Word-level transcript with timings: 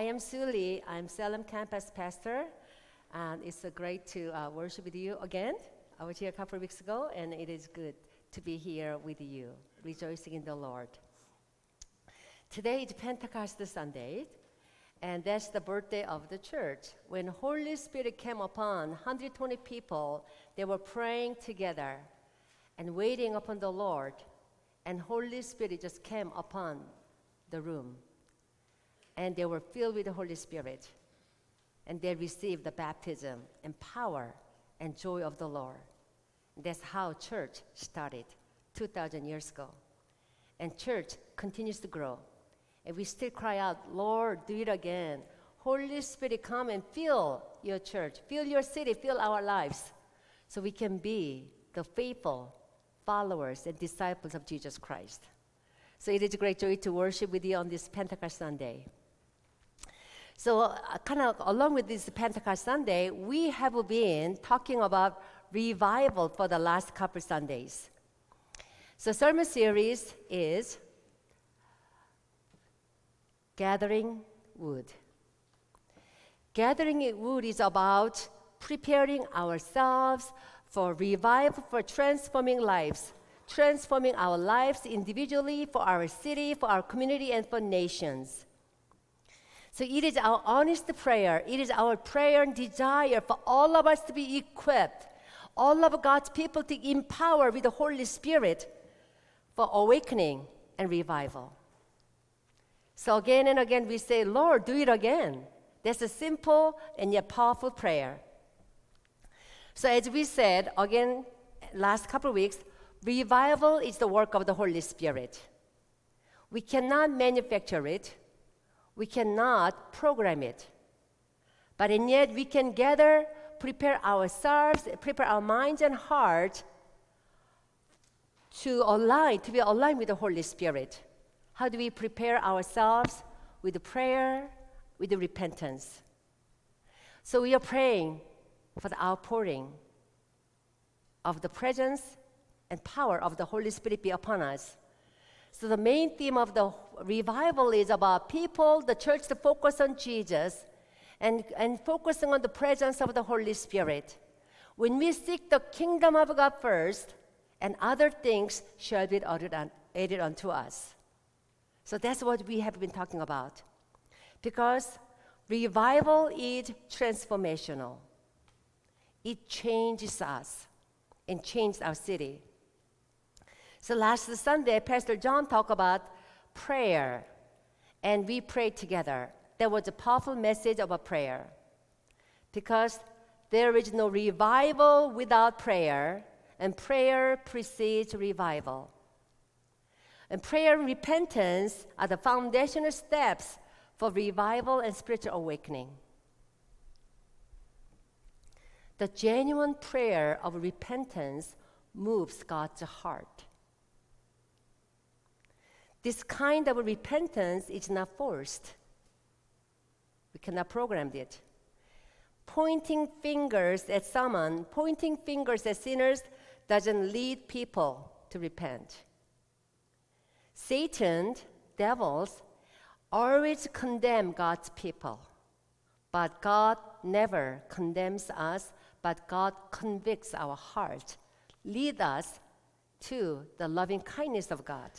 I 0.00 0.04
am 0.04 0.18
Suli. 0.18 0.82
I'm 0.88 1.08
Salem 1.08 1.44
campus 1.44 1.92
pastor, 1.94 2.46
and 3.12 3.42
it's 3.44 3.66
uh, 3.66 3.68
great 3.68 4.06
to 4.06 4.30
uh, 4.30 4.48
worship 4.48 4.86
with 4.86 4.94
you 4.94 5.18
again. 5.20 5.56
I 6.00 6.04
was 6.04 6.18
here 6.18 6.30
a 6.30 6.32
couple 6.32 6.56
of 6.56 6.62
weeks 6.62 6.80
ago, 6.80 7.10
and 7.14 7.34
it 7.34 7.50
is 7.50 7.66
good 7.66 7.92
to 8.32 8.40
be 8.40 8.56
here 8.56 8.96
with 8.96 9.20
you, 9.20 9.50
rejoicing 9.84 10.32
in 10.32 10.42
the 10.42 10.54
Lord. 10.54 10.88
Today 12.48 12.82
is 12.82 12.94
Pentecost 12.94 13.60
Sunday, 13.66 14.24
and 15.02 15.22
that's 15.22 15.48
the 15.48 15.60
birthday 15.60 16.04
of 16.04 16.30
the 16.30 16.38
church. 16.38 16.86
When 17.06 17.26
Holy 17.26 17.76
Spirit 17.76 18.16
came 18.16 18.40
upon 18.40 18.92
120 18.92 19.58
people, 19.58 20.24
they 20.56 20.64
were 20.64 20.78
praying 20.78 21.36
together 21.44 21.98
and 22.78 22.94
waiting 22.94 23.34
upon 23.34 23.58
the 23.58 23.70
Lord, 23.70 24.14
and 24.86 24.98
Holy 24.98 25.42
Spirit 25.42 25.82
just 25.82 26.02
came 26.02 26.32
upon 26.34 26.80
the 27.50 27.60
room 27.60 27.96
and 29.20 29.36
they 29.36 29.44
were 29.44 29.60
filled 29.60 29.96
with 29.96 30.06
the 30.06 30.12
Holy 30.12 30.34
Spirit. 30.34 30.90
And 31.86 32.00
they 32.00 32.14
received 32.14 32.64
the 32.64 32.72
baptism 32.72 33.40
and 33.62 33.78
power 33.78 34.34
and 34.80 34.96
joy 34.96 35.20
of 35.20 35.36
the 35.36 35.46
Lord. 35.46 35.84
That's 36.56 36.80
how 36.80 37.12
church 37.12 37.60
started 37.74 38.24
2,000 38.76 39.26
years 39.26 39.50
ago. 39.50 39.68
And 40.58 40.74
church 40.74 41.10
continues 41.36 41.80
to 41.80 41.88
grow. 41.88 42.18
And 42.86 42.96
we 42.96 43.04
still 43.04 43.28
cry 43.28 43.58
out, 43.58 43.94
Lord, 43.94 44.46
do 44.46 44.56
it 44.56 44.70
again. 44.70 45.20
Holy 45.58 46.00
Spirit, 46.00 46.42
come 46.42 46.70
and 46.70 46.82
fill 46.92 47.42
your 47.62 47.78
church, 47.78 48.20
fill 48.26 48.46
your 48.46 48.62
city, 48.62 48.94
fill 48.94 49.18
our 49.18 49.42
lives, 49.42 49.92
so 50.48 50.62
we 50.62 50.72
can 50.72 50.96
be 50.96 51.50
the 51.74 51.84
faithful 51.84 52.54
followers 53.04 53.66
and 53.66 53.78
disciples 53.78 54.34
of 54.34 54.46
Jesus 54.46 54.78
Christ. 54.78 55.26
So 55.98 56.10
it 56.10 56.22
is 56.22 56.32
a 56.32 56.38
great 56.38 56.58
joy 56.58 56.76
to 56.76 56.90
worship 56.90 57.30
with 57.30 57.44
you 57.44 57.56
on 57.56 57.68
this 57.68 57.86
Pentecost 57.86 58.38
Sunday. 58.38 58.86
So, 60.42 60.60
uh, 60.60 60.96
kind 61.04 61.20
of 61.20 61.36
along 61.40 61.74
with 61.74 61.86
this 61.86 62.08
Pentecost 62.08 62.64
Sunday, 62.64 63.10
we 63.10 63.50
have 63.50 63.74
been 63.86 64.38
talking 64.42 64.80
about 64.80 65.20
revival 65.52 66.30
for 66.30 66.48
the 66.48 66.58
last 66.58 66.94
couple 66.94 67.20
Sundays. 67.20 67.90
So, 68.96 69.12
sermon 69.12 69.44
series 69.44 70.14
is 70.30 70.78
Gathering 73.54 74.22
Wood. 74.56 74.86
Gathering 76.54 77.20
Wood 77.20 77.44
is 77.44 77.60
about 77.60 78.26
preparing 78.60 79.26
ourselves 79.36 80.32
for 80.64 80.94
revival, 80.94 81.62
for 81.68 81.82
transforming 81.82 82.62
lives, 82.62 83.12
transforming 83.46 84.14
our 84.14 84.38
lives 84.38 84.86
individually, 84.86 85.66
for 85.66 85.82
our 85.82 86.08
city, 86.08 86.54
for 86.54 86.70
our 86.70 86.82
community, 86.82 87.30
and 87.34 87.44
for 87.46 87.60
nations. 87.60 88.46
So 89.72 89.84
it 89.84 90.04
is 90.04 90.16
our 90.16 90.42
honest 90.44 90.94
prayer, 90.96 91.42
it 91.46 91.60
is 91.60 91.70
our 91.70 91.96
prayer 91.96 92.42
and 92.42 92.54
desire 92.54 93.20
for 93.20 93.38
all 93.46 93.76
of 93.76 93.86
us 93.86 94.00
to 94.02 94.12
be 94.12 94.36
equipped, 94.36 95.06
all 95.56 95.84
of 95.84 96.02
God's 96.02 96.28
people 96.28 96.62
to 96.64 96.90
empower 96.90 97.50
with 97.50 97.62
the 97.62 97.70
Holy 97.70 98.04
Spirit 98.04 98.68
for 99.54 99.70
awakening 99.72 100.46
and 100.78 100.90
revival. 100.90 101.52
So 102.96 103.16
again 103.16 103.46
and 103.46 103.58
again 103.58 103.86
we 103.86 103.98
say, 103.98 104.24
Lord, 104.24 104.64
do 104.64 104.76
it 104.76 104.88
again. 104.88 105.44
That's 105.82 106.02
a 106.02 106.08
simple 106.08 106.78
and 106.98 107.12
yet 107.12 107.28
powerful 107.28 107.70
prayer. 107.70 108.20
So 109.74 109.88
as 109.88 110.10
we 110.10 110.24
said 110.24 110.70
again 110.76 111.24
last 111.72 112.08
couple 112.08 112.30
of 112.30 112.34
weeks, 112.34 112.58
revival 113.04 113.78
is 113.78 113.96
the 113.96 114.08
work 114.08 114.34
of 114.34 114.44
the 114.46 114.54
Holy 114.54 114.80
Spirit. 114.80 115.40
We 116.50 116.60
cannot 116.60 117.10
manufacture 117.10 117.86
it 117.86 118.14
we 119.00 119.06
cannot 119.06 119.94
program 119.94 120.42
it. 120.42 120.68
But 121.78 121.90
and 121.90 122.10
yet 122.10 122.34
we 122.34 122.44
can 122.44 122.72
gather, 122.72 123.24
prepare 123.58 123.98
ourselves, 124.04 124.86
prepare 125.00 125.24
our 125.24 125.40
minds 125.40 125.80
and 125.80 125.94
hearts 125.94 126.64
to 128.60 128.82
align, 128.84 129.40
to 129.40 129.52
be 129.52 129.60
aligned 129.60 129.98
with 129.98 130.08
the 130.08 130.14
Holy 130.14 130.42
Spirit. 130.42 131.00
How 131.54 131.70
do 131.70 131.78
we 131.78 131.88
prepare 131.88 132.44
ourselves 132.44 133.24
with 133.62 133.82
prayer, 133.82 134.50
with 134.98 135.10
repentance? 135.14 136.02
So 137.22 137.40
we 137.40 137.54
are 137.54 137.66
praying 137.74 138.20
for 138.78 138.90
the 138.90 139.02
outpouring 139.02 139.68
of 141.24 141.40
the 141.40 141.48
presence 141.48 142.02
and 142.68 142.84
power 142.84 143.18
of 143.18 143.38
the 143.38 143.46
Holy 143.46 143.70
Spirit 143.70 144.02
be 144.02 144.10
upon 144.10 144.42
us. 144.42 144.76
So 145.50 145.68
the 145.68 145.76
main 145.76 146.16
theme 146.16 146.36
of 146.36 146.54
the 146.54 146.72
revival 147.04 147.70
is 147.70 147.90
about 147.90 148.28
people, 148.28 148.80
the 148.80 148.94
church 148.94 149.26
to 149.28 149.34
focus 149.34 149.80
on 149.80 149.96
Jesus 149.96 150.66
and, 151.20 151.44
and 151.56 151.80
focusing 151.80 152.32
on 152.32 152.42
the 152.42 152.48
presence 152.48 153.00
of 153.00 153.14
the 153.14 153.22
Holy 153.22 153.52
Spirit. 153.52 154.16
When 154.76 154.96
we 154.98 155.12
seek 155.12 155.50
the 155.50 155.60
kingdom 155.72 156.16
of 156.16 156.34
God 156.36 156.54
first, 156.60 157.14
and 157.60 157.76
other 157.80 158.10
things 158.10 158.62
shall 158.78 159.06
be 159.06 159.20
added, 159.22 160.20
unto 160.20 160.48
us. 160.48 160.94
So 161.84 161.98
that's 161.98 162.22
what 162.22 162.46
we 162.46 162.60
have 162.60 162.80
been 162.80 162.90
talking 162.90 163.20
about. 163.20 163.62
Because 164.40 164.98
revival 165.48 166.30
is 166.36 166.72
transformational, 166.88 167.96
it 169.22 169.48
changes 169.48 170.22
us 170.22 170.66
and 171.28 171.42
changes 171.42 171.82
our 171.82 171.94
city. 171.94 172.40
So 173.80 173.94
last 173.94 174.34
Sunday, 174.36 174.78
Pastor 174.80 175.16
John 175.16 175.46
talked 175.46 175.70
about 175.70 176.02
prayer, 176.52 177.24
and 178.02 178.28
we 178.28 178.40
prayed 178.40 178.76
together. 178.76 179.30
There 179.58 179.70
was 179.70 179.88
a 179.88 179.92
powerful 179.92 180.34
message 180.34 180.80
of 180.80 180.90
a 180.90 180.98
prayer. 180.98 181.46
Because 182.52 183.00
there 183.50 183.76
is 183.76 183.92
no 183.92 184.08
revival 184.08 185.10
without 185.10 185.58
prayer, 185.58 186.24
and 186.58 186.76
prayer 186.76 187.38
precedes 187.46 188.14
revival. 188.14 188.90
And 190.28 190.42
prayer 190.42 190.78
and 190.78 190.86
repentance 190.86 191.86
are 191.98 192.06
the 192.06 192.16
foundational 192.18 192.92
steps 192.92 193.58
for 193.96 194.10
revival 194.10 194.80
and 194.80 194.94
spiritual 194.94 195.32
awakening. 195.32 195.88
The 198.98 199.08
genuine 199.08 199.74
prayer 199.80 200.38
of 200.44 200.62
repentance 200.62 201.56
moves 201.94 202.42
God's 202.42 202.82
heart. 202.82 203.46
This 206.02 206.22
kind 206.22 206.66
of 206.68 206.78
repentance 206.78 207.68
is 207.68 207.90
not 207.90 208.08
forced. 208.08 208.74
We 210.32 210.38
cannot 210.40 210.68
program 210.70 211.10
it. 211.12 211.40
Pointing 212.46 213.08
fingers 213.22 213.84
at 213.88 214.06
someone, 214.06 214.64
pointing 214.64 215.16
fingers 215.18 215.66
at 215.66 215.76
sinners, 215.76 216.22
doesn't 216.68 217.12
lead 217.12 217.48
people 217.48 218.10
to 218.30 218.38
repent. 218.38 219.04
Satan, 220.54 221.34
devils, 221.76 222.42
always 223.12 223.68
condemn 223.72 224.32
God's 224.32 224.70
people. 224.70 225.20
But 226.12 226.40
God 226.40 226.78
never 227.02 227.62
condemns 227.68 228.30
us, 228.30 228.72
but 229.02 229.28
God 229.28 229.54
convicts 229.70 230.34
our 230.34 230.56
heart, 230.56 231.18
lead 231.64 232.00
us 232.00 232.40
to 233.00 233.42
the 233.58 233.68
loving 233.68 234.00
kindness 234.00 234.50
of 234.50 234.64
God 234.64 234.90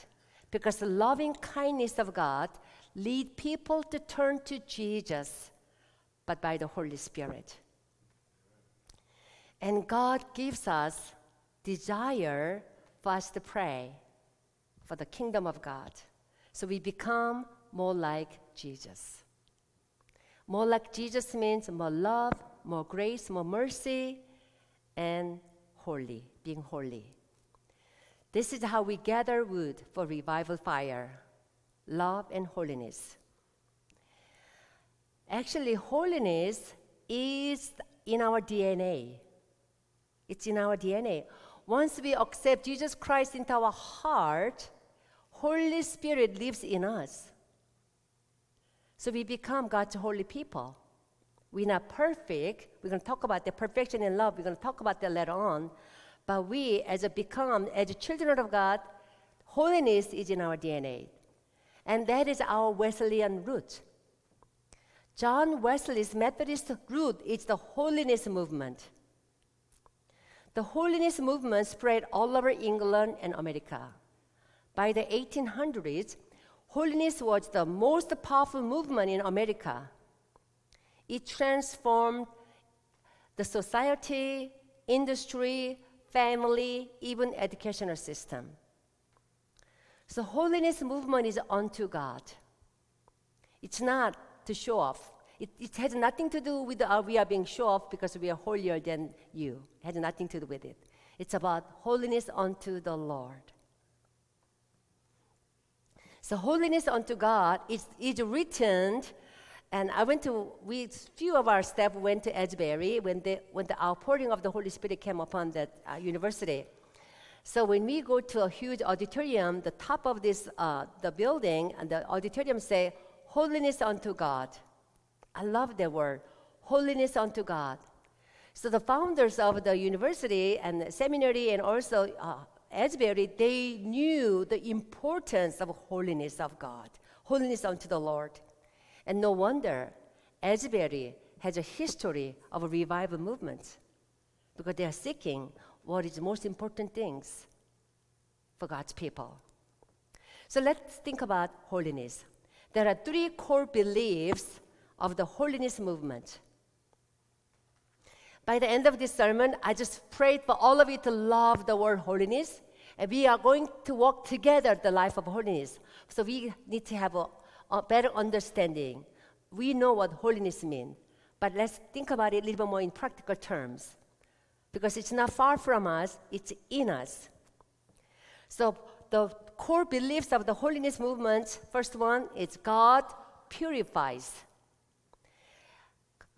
because 0.51 0.77
the 0.77 0.85
loving 0.85 1.33
kindness 1.35 1.97
of 1.97 2.13
God 2.13 2.49
lead 2.95 3.37
people 3.37 3.83
to 3.83 3.99
turn 3.99 4.39
to 4.43 4.59
Jesus, 4.59 5.49
but 6.25 6.41
by 6.41 6.57
the 6.57 6.67
Holy 6.67 6.97
Spirit. 6.97 7.57
And 9.61 9.87
God 9.87 10.25
gives 10.33 10.67
us 10.67 11.13
desire 11.63 12.63
for 13.01 13.13
us 13.13 13.29
to 13.31 13.39
pray 13.39 13.91
for 14.85 14.95
the 14.95 15.05
kingdom 15.05 15.47
of 15.47 15.61
God. 15.61 15.91
So 16.51 16.67
we 16.67 16.79
become 16.79 17.45
more 17.71 17.93
like 17.93 18.39
Jesus. 18.55 19.23
More 20.47 20.65
like 20.65 20.91
Jesus 20.91 21.33
means 21.33 21.69
more 21.69 21.89
love, 21.89 22.33
more 22.65 22.83
grace, 22.83 23.29
more 23.29 23.45
mercy, 23.45 24.19
and 24.97 25.39
holy, 25.75 26.25
being 26.43 26.61
holy. 26.61 27.15
This 28.31 28.53
is 28.53 28.63
how 28.63 28.81
we 28.81 28.97
gather 28.97 29.43
wood 29.43 29.81
for 29.93 30.05
revival 30.05 30.57
fire 30.57 31.09
love 31.87 32.25
and 32.31 32.47
holiness. 32.47 33.17
Actually, 35.29 35.73
holiness 35.73 36.73
is 37.09 37.71
in 38.05 38.21
our 38.21 38.39
DNA. 38.39 39.15
It's 40.29 40.47
in 40.47 40.57
our 40.57 40.77
DNA. 40.77 41.23
Once 41.67 41.99
we 42.01 42.15
accept 42.15 42.65
Jesus 42.65 42.95
Christ 42.95 43.35
into 43.35 43.53
our 43.53 43.71
heart, 43.71 44.69
Holy 45.31 45.81
Spirit 45.81 46.39
lives 46.39 46.63
in 46.63 46.85
us. 46.85 47.31
So 48.97 49.11
we 49.11 49.23
become 49.23 49.67
God's 49.67 49.95
holy 49.95 50.23
people. 50.23 50.77
We're 51.51 51.65
not 51.65 51.89
perfect. 51.89 52.67
We're 52.81 52.91
going 52.91 53.01
to 53.01 53.05
talk 53.05 53.23
about 53.23 53.45
the 53.45 53.51
perfection 53.51 54.03
in 54.03 54.15
love. 54.15 54.37
We're 54.37 54.43
going 54.43 54.55
to 54.55 54.61
talk 54.61 54.79
about 54.79 55.01
that 55.01 55.11
later 55.11 55.31
on. 55.31 55.69
But 56.31 56.47
we, 56.47 56.81
as 56.83 57.03
a 57.03 57.09
become, 57.09 57.67
as 57.75 57.93
children 57.97 58.39
of 58.39 58.49
God, 58.49 58.79
holiness 59.43 60.13
is 60.13 60.29
in 60.29 60.39
our 60.39 60.55
DNA. 60.55 61.09
And 61.85 62.07
that 62.07 62.29
is 62.29 62.39
our 62.47 62.71
Wesleyan 62.71 63.43
root. 63.43 63.81
John 65.17 65.61
Wesley's 65.61 66.15
Methodist 66.15 66.71
root 66.87 67.19
is 67.25 67.43
the 67.43 67.57
holiness 67.57 68.27
movement. 68.27 68.91
The 70.53 70.63
holiness 70.63 71.19
movement 71.19 71.67
spread 71.67 72.05
all 72.13 72.37
over 72.37 72.47
England 72.47 73.17
and 73.21 73.33
America. 73.33 73.81
By 74.73 74.93
the 74.93 75.03
1800s, 75.03 76.15
holiness 76.67 77.21
was 77.21 77.49
the 77.49 77.65
most 77.65 78.13
powerful 78.23 78.61
movement 78.61 79.11
in 79.11 79.19
America. 79.19 79.81
It 81.09 81.25
transformed 81.25 82.25
the 83.35 83.43
society, 83.43 84.53
industry, 84.87 85.77
family, 86.11 86.91
even 87.01 87.33
educational 87.35 87.95
system. 87.95 88.49
So 90.07 90.23
holiness 90.23 90.81
movement 90.81 91.25
is 91.25 91.39
unto 91.49 91.87
God. 91.87 92.21
It's 93.61 93.81
not 93.81 94.17
to 94.45 94.53
show 94.53 94.79
off. 94.79 95.11
It, 95.39 95.49
it 95.59 95.75
has 95.77 95.95
nothing 95.95 96.29
to 96.31 96.41
do 96.41 96.63
with 96.63 96.81
our, 96.81 97.01
we 97.01 97.17
are 97.17 97.25
being 97.25 97.45
show 97.45 97.67
off 97.67 97.89
because 97.89 98.17
we 98.17 98.29
are 98.29 98.35
holier 98.35 98.79
than 98.79 99.09
you. 99.33 99.63
It 99.81 99.85
has 99.85 99.95
nothing 99.95 100.27
to 100.29 100.39
do 100.39 100.45
with 100.45 100.65
it. 100.65 100.77
It's 101.17 101.33
about 101.33 101.65
holiness 101.79 102.29
unto 102.33 102.79
the 102.79 102.95
Lord. 102.95 103.41
So 106.21 106.37
holiness 106.37 106.87
unto 106.87 107.15
God 107.15 107.61
is, 107.69 107.85
is 107.99 108.21
written, 108.21 109.01
and 109.71 109.89
I 109.91 110.03
went 110.03 110.21
to, 110.23 110.51
we, 110.65 110.87
few 111.15 111.35
of 111.35 111.47
our 111.47 111.63
staff 111.63 111.95
went 111.95 112.23
to 112.23 112.37
Asbury 112.37 112.99
when 112.99 113.21
the, 113.21 113.39
when 113.53 113.65
the 113.67 113.81
outpouring 113.81 114.31
of 114.31 114.41
the 114.41 114.51
Holy 114.51 114.69
Spirit 114.69 114.99
came 114.99 115.21
upon 115.21 115.51
that 115.51 115.71
uh, 115.89 115.95
university. 115.95 116.65
So 117.43 117.63
when 117.63 117.85
we 117.85 118.01
go 118.01 118.19
to 118.19 118.43
a 118.43 118.49
huge 118.49 118.81
auditorium, 118.81 119.61
the 119.61 119.71
top 119.71 120.05
of 120.05 120.21
this, 120.21 120.49
uh, 120.57 120.85
the 121.01 121.11
building, 121.11 121.73
and 121.79 121.89
the 121.89 122.05
auditorium 122.07 122.59
say, 122.59 122.93
holiness 123.23 123.81
unto 123.81 124.13
God. 124.13 124.49
I 125.33 125.43
love 125.43 125.77
that 125.77 125.91
word, 125.91 126.21
holiness 126.59 127.15
unto 127.15 127.41
God. 127.41 127.77
So 128.53 128.69
the 128.69 128.81
founders 128.81 129.39
of 129.39 129.63
the 129.63 129.75
university 129.75 130.59
and 130.59 130.81
the 130.81 130.91
seminary 130.91 131.51
and 131.51 131.61
also 131.61 132.11
uh, 132.19 132.35
they 133.37 133.79
knew 133.83 134.45
the 134.45 134.69
importance 134.69 135.61
of 135.61 135.69
holiness 135.69 136.41
of 136.41 136.59
God, 136.59 136.89
holiness 137.23 137.63
unto 137.63 137.87
the 137.87 137.99
Lord. 137.99 138.31
And 139.05 139.19
no 139.19 139.31
wonder 139.31 139.91
Asbury 140.43 141.15
has 141.39 141.57
a 141.57 141.61
history 141.61 142.35
of 142.51 142.63
a 142.63 142.67
revival 142.67 143.17
movement 143.17 143.77
because 144.55 144.75
they 144.75 144.85
are 144.85 144.91
seeking 144.91 145.51
what 145.83 146.05
is 146.05 146.13
the 146.13 146.21
most 146.21 146.45
important 146.45 146.93
things 146.93 147.47
for 148.59 148.67
God's 148.67 148.93
people. 148.93 149.37
So 150.47 150.59
let's 150.59 150.97
think 150.97 151.21
about 151.21 151.49
holiness. 151.65 152.25
There 152.73 152.87
are 152.87 152.97
three 153.05 153.29
core 153.29 153.65
beliefs 153.65 154.59
of 154.99 155.15
the 155.15 155.25
holiness 155.25 155.79
movement. 155.79 156.39
By 158.45 158.59
the 158.59 158.69
end 158.69 158.87
of 158.87 158.99
this 158.99 159.13
sermon, 159.13 159.55
I 159.63 159.73
just 159.73 160.09
prayed 160.11 160.43
for 160.43 160.55
all 160.59 160.79
of 160.79 160.89
you 160.89 160.97
to 160.99 161.11
love 161.11 161.65
the 161.65 161.75
word 161.75 161.99
holiness. 161.99 162.61
And 162.97 163.09
we 163.09 163.25
are 163.25 163.37
going 163.37 163.67
to 163.85 163.93
walk 163.93 164.25
together 164.25 164.79
the 164.81 164.91
life 164.91 165.17
of 165.17 165.25
holiness. 165.25 165.79
So 166.07 166.23
we 166.23 166.53
need 166.67 166.85
to 166.85 166.97
have 166.97 167.15
a, 167.15 167.27
better 167.87 168.09
understanding. 168.15 169.03
We 169.51 169.73
know 169.73 169.93
what 169.93 170.11
holiness 170.13 170.63
means, 170.63 170.95
but 171.39 171.53
let's 171.55 171.79
think 171.93 172.11
about 172.11 172.33
it 172.33 172.43
a 172.43 172.45
little 172.45 172.65
bit 172.65 172.69
more 172.69 172.81
in 172.81 172.91
practical 172.91 173.35
terms. 173.35 173.95
Because 174.71 174.97
it's 174.97 175.11
not 175.11 175.31
far 175.31 175.57
from 175.57 175.87
us, 175.87 176.17
it's 176.31 176.53
in 176.69 176.89
us. 176.89 177.29
So 178.47 178.75
the 179.09 179.29
core 179.57 179.85
beliefs 179.85 180.31
of 180.31 180.45
the 180.45 180.53
holiness 180.53 180.99
movement, 180.99 181.59
first 181.71 181.95
one 181.95 182.27
is 182.35 182.57
God 182.57 183.03
purifies. 183.49 184.31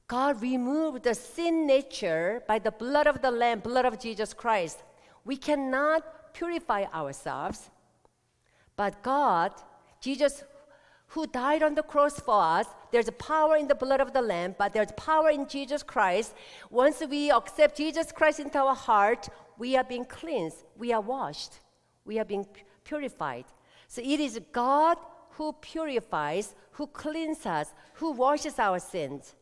God 0.08 0.42
removed 0.42 1.04
the 1.04 1.16
sin 1.16 1.66
nature 1.66 2.44
by 2.48 2.60
the 2.60 2.72
blood 2.72 3.08
of 3.08 3.22
the 3.22 3.32
Lamb, 3.32 3.60
blood 3.60 3.86
of 3.86 4.00
Jesus 4.00 4.34
Christ. 4.34 4.84
We 5.26 5.38
cannot 5.38 6.34
purify 6.34 6.84
ourselves, 6.94 7.70
but 8.76 9.02
God, 9.02 9.54
Jesus, 10.02 10.44
who 11.14 11.28
died 11.28 11.62
on 11.62 11.76
the 11.76 11.84
cross 11.84 12.20
for 12.20 12.42
us, 12.42 12.66
there's 12.92 13.08
a 13.08 13.12
power 13.14 13.56
in 13.56 13.68
the 13.68 13.76
blood 13.76 14.02
of 14.02 14.14
the 14.14 14.22
Lamb, 14.22 14.56
but 14.58 14.74
there's 14.74 14.92
power 14.98 15.30
in 15.30 15.48
Jesus 15.48 15.84
Christ. 15.84 16.34
Once 16.72 17.04
we 17.08 17.30
accept 17.30 17.78
Jesus 17.78 18.12
Christ 18.12 18.40
into 18.40 18.58
our 18.58 18.76
heart, 18.76 19.30
we 19.60 19.78
are 19.78 19.84
being 19.84 20.06
cleansed, 20.06 20.64
we 20.76 20.92
are 20.92 21.02
washed, 21.02 21.60
we 22.04 22.18
are 22.18 22.26
being 22.26 22.48
purified. 22.84 23.46
So 23.88 24.02
it 24.02 24.20
is 24.20 24.40
God 24.52 24.98
who 25.32 25.54
purifies, 25.54 26.56
who 26.72 26.88
cleanses 26.88 27.46
us, 27.46 27.74
who 27.94 28.14
washes 28.14 28.58
our 28.58 28.80
sins. 28.80 29.36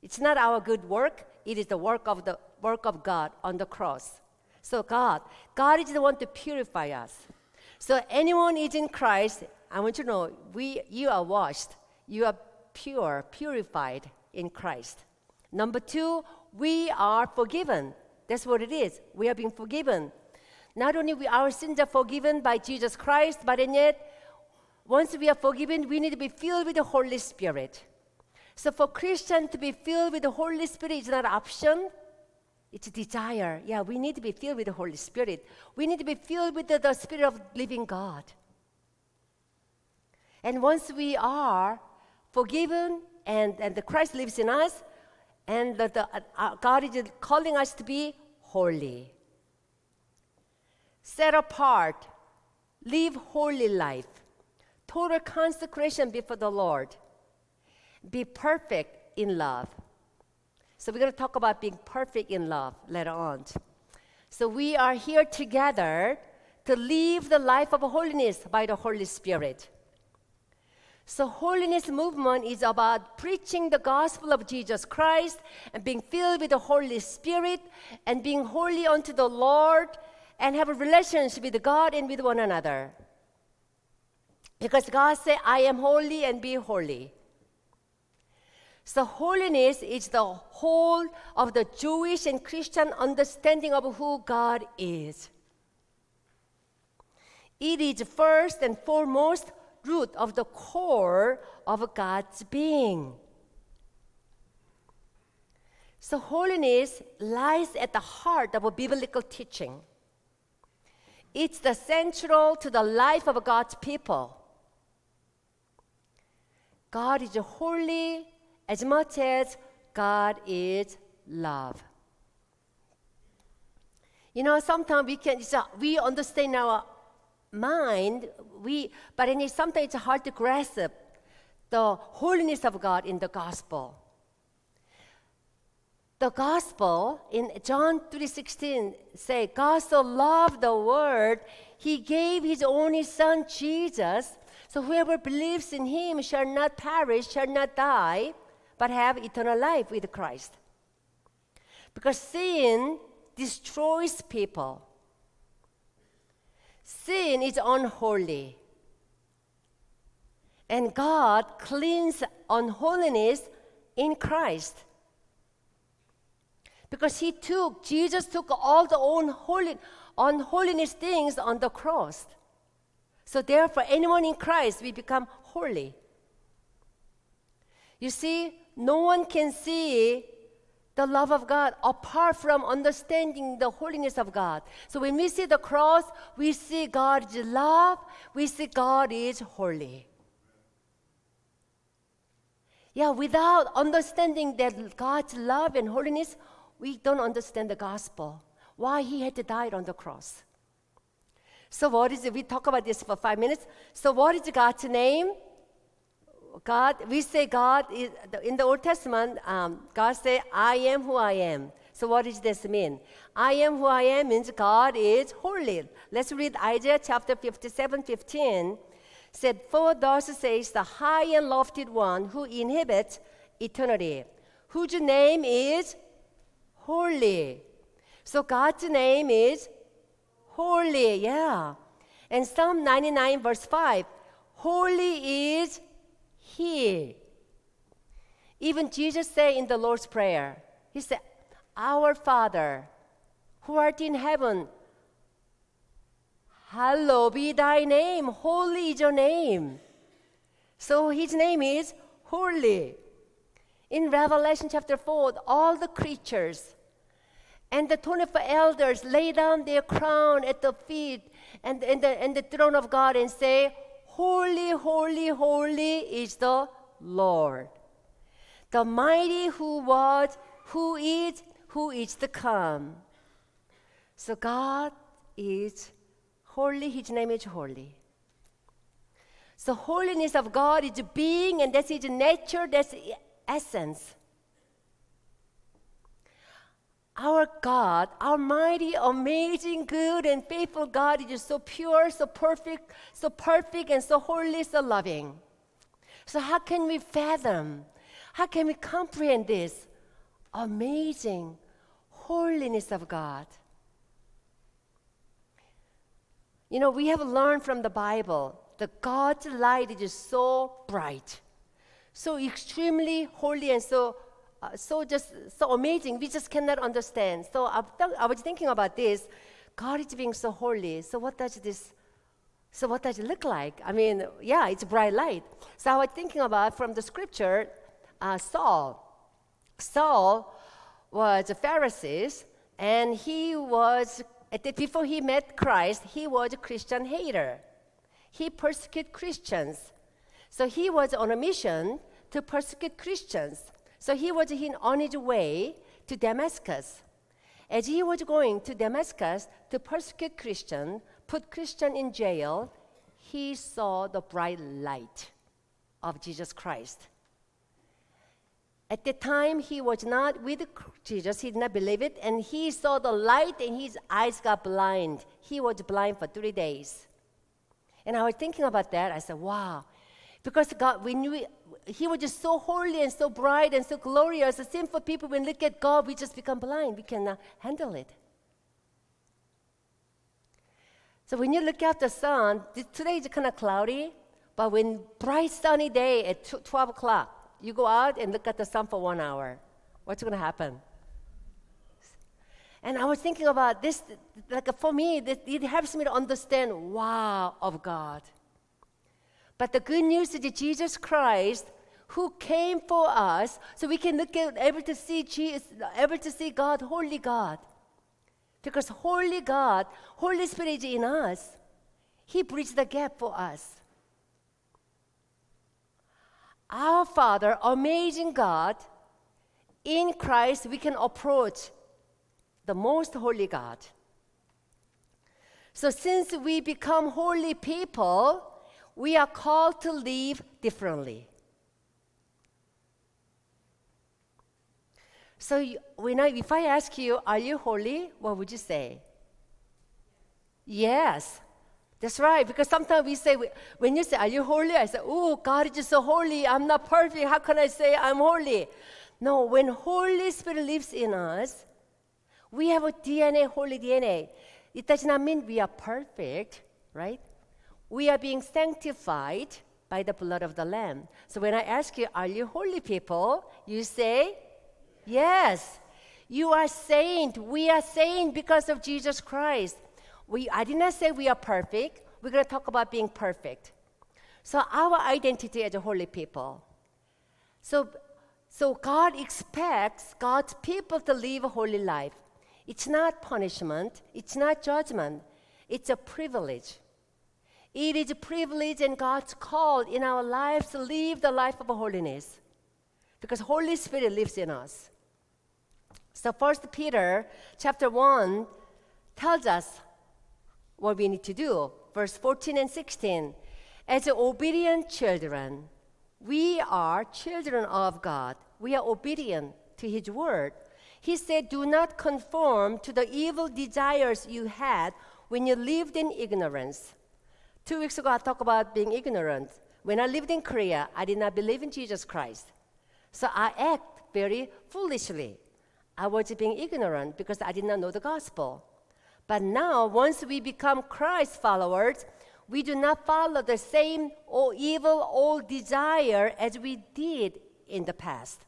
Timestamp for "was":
269.80-270.38, 318.26-318.40, 325.96-326.08, 331.10-331.50, 333.56-334.22, 336.26-336.52, 340.90-341.12, 344.30-344.52, 348.02-348.22, 359.80-360.04, 365.62-365.80, 368.22-368.34, 372.06-372.18, 393.06-393.18, 526.08-526.30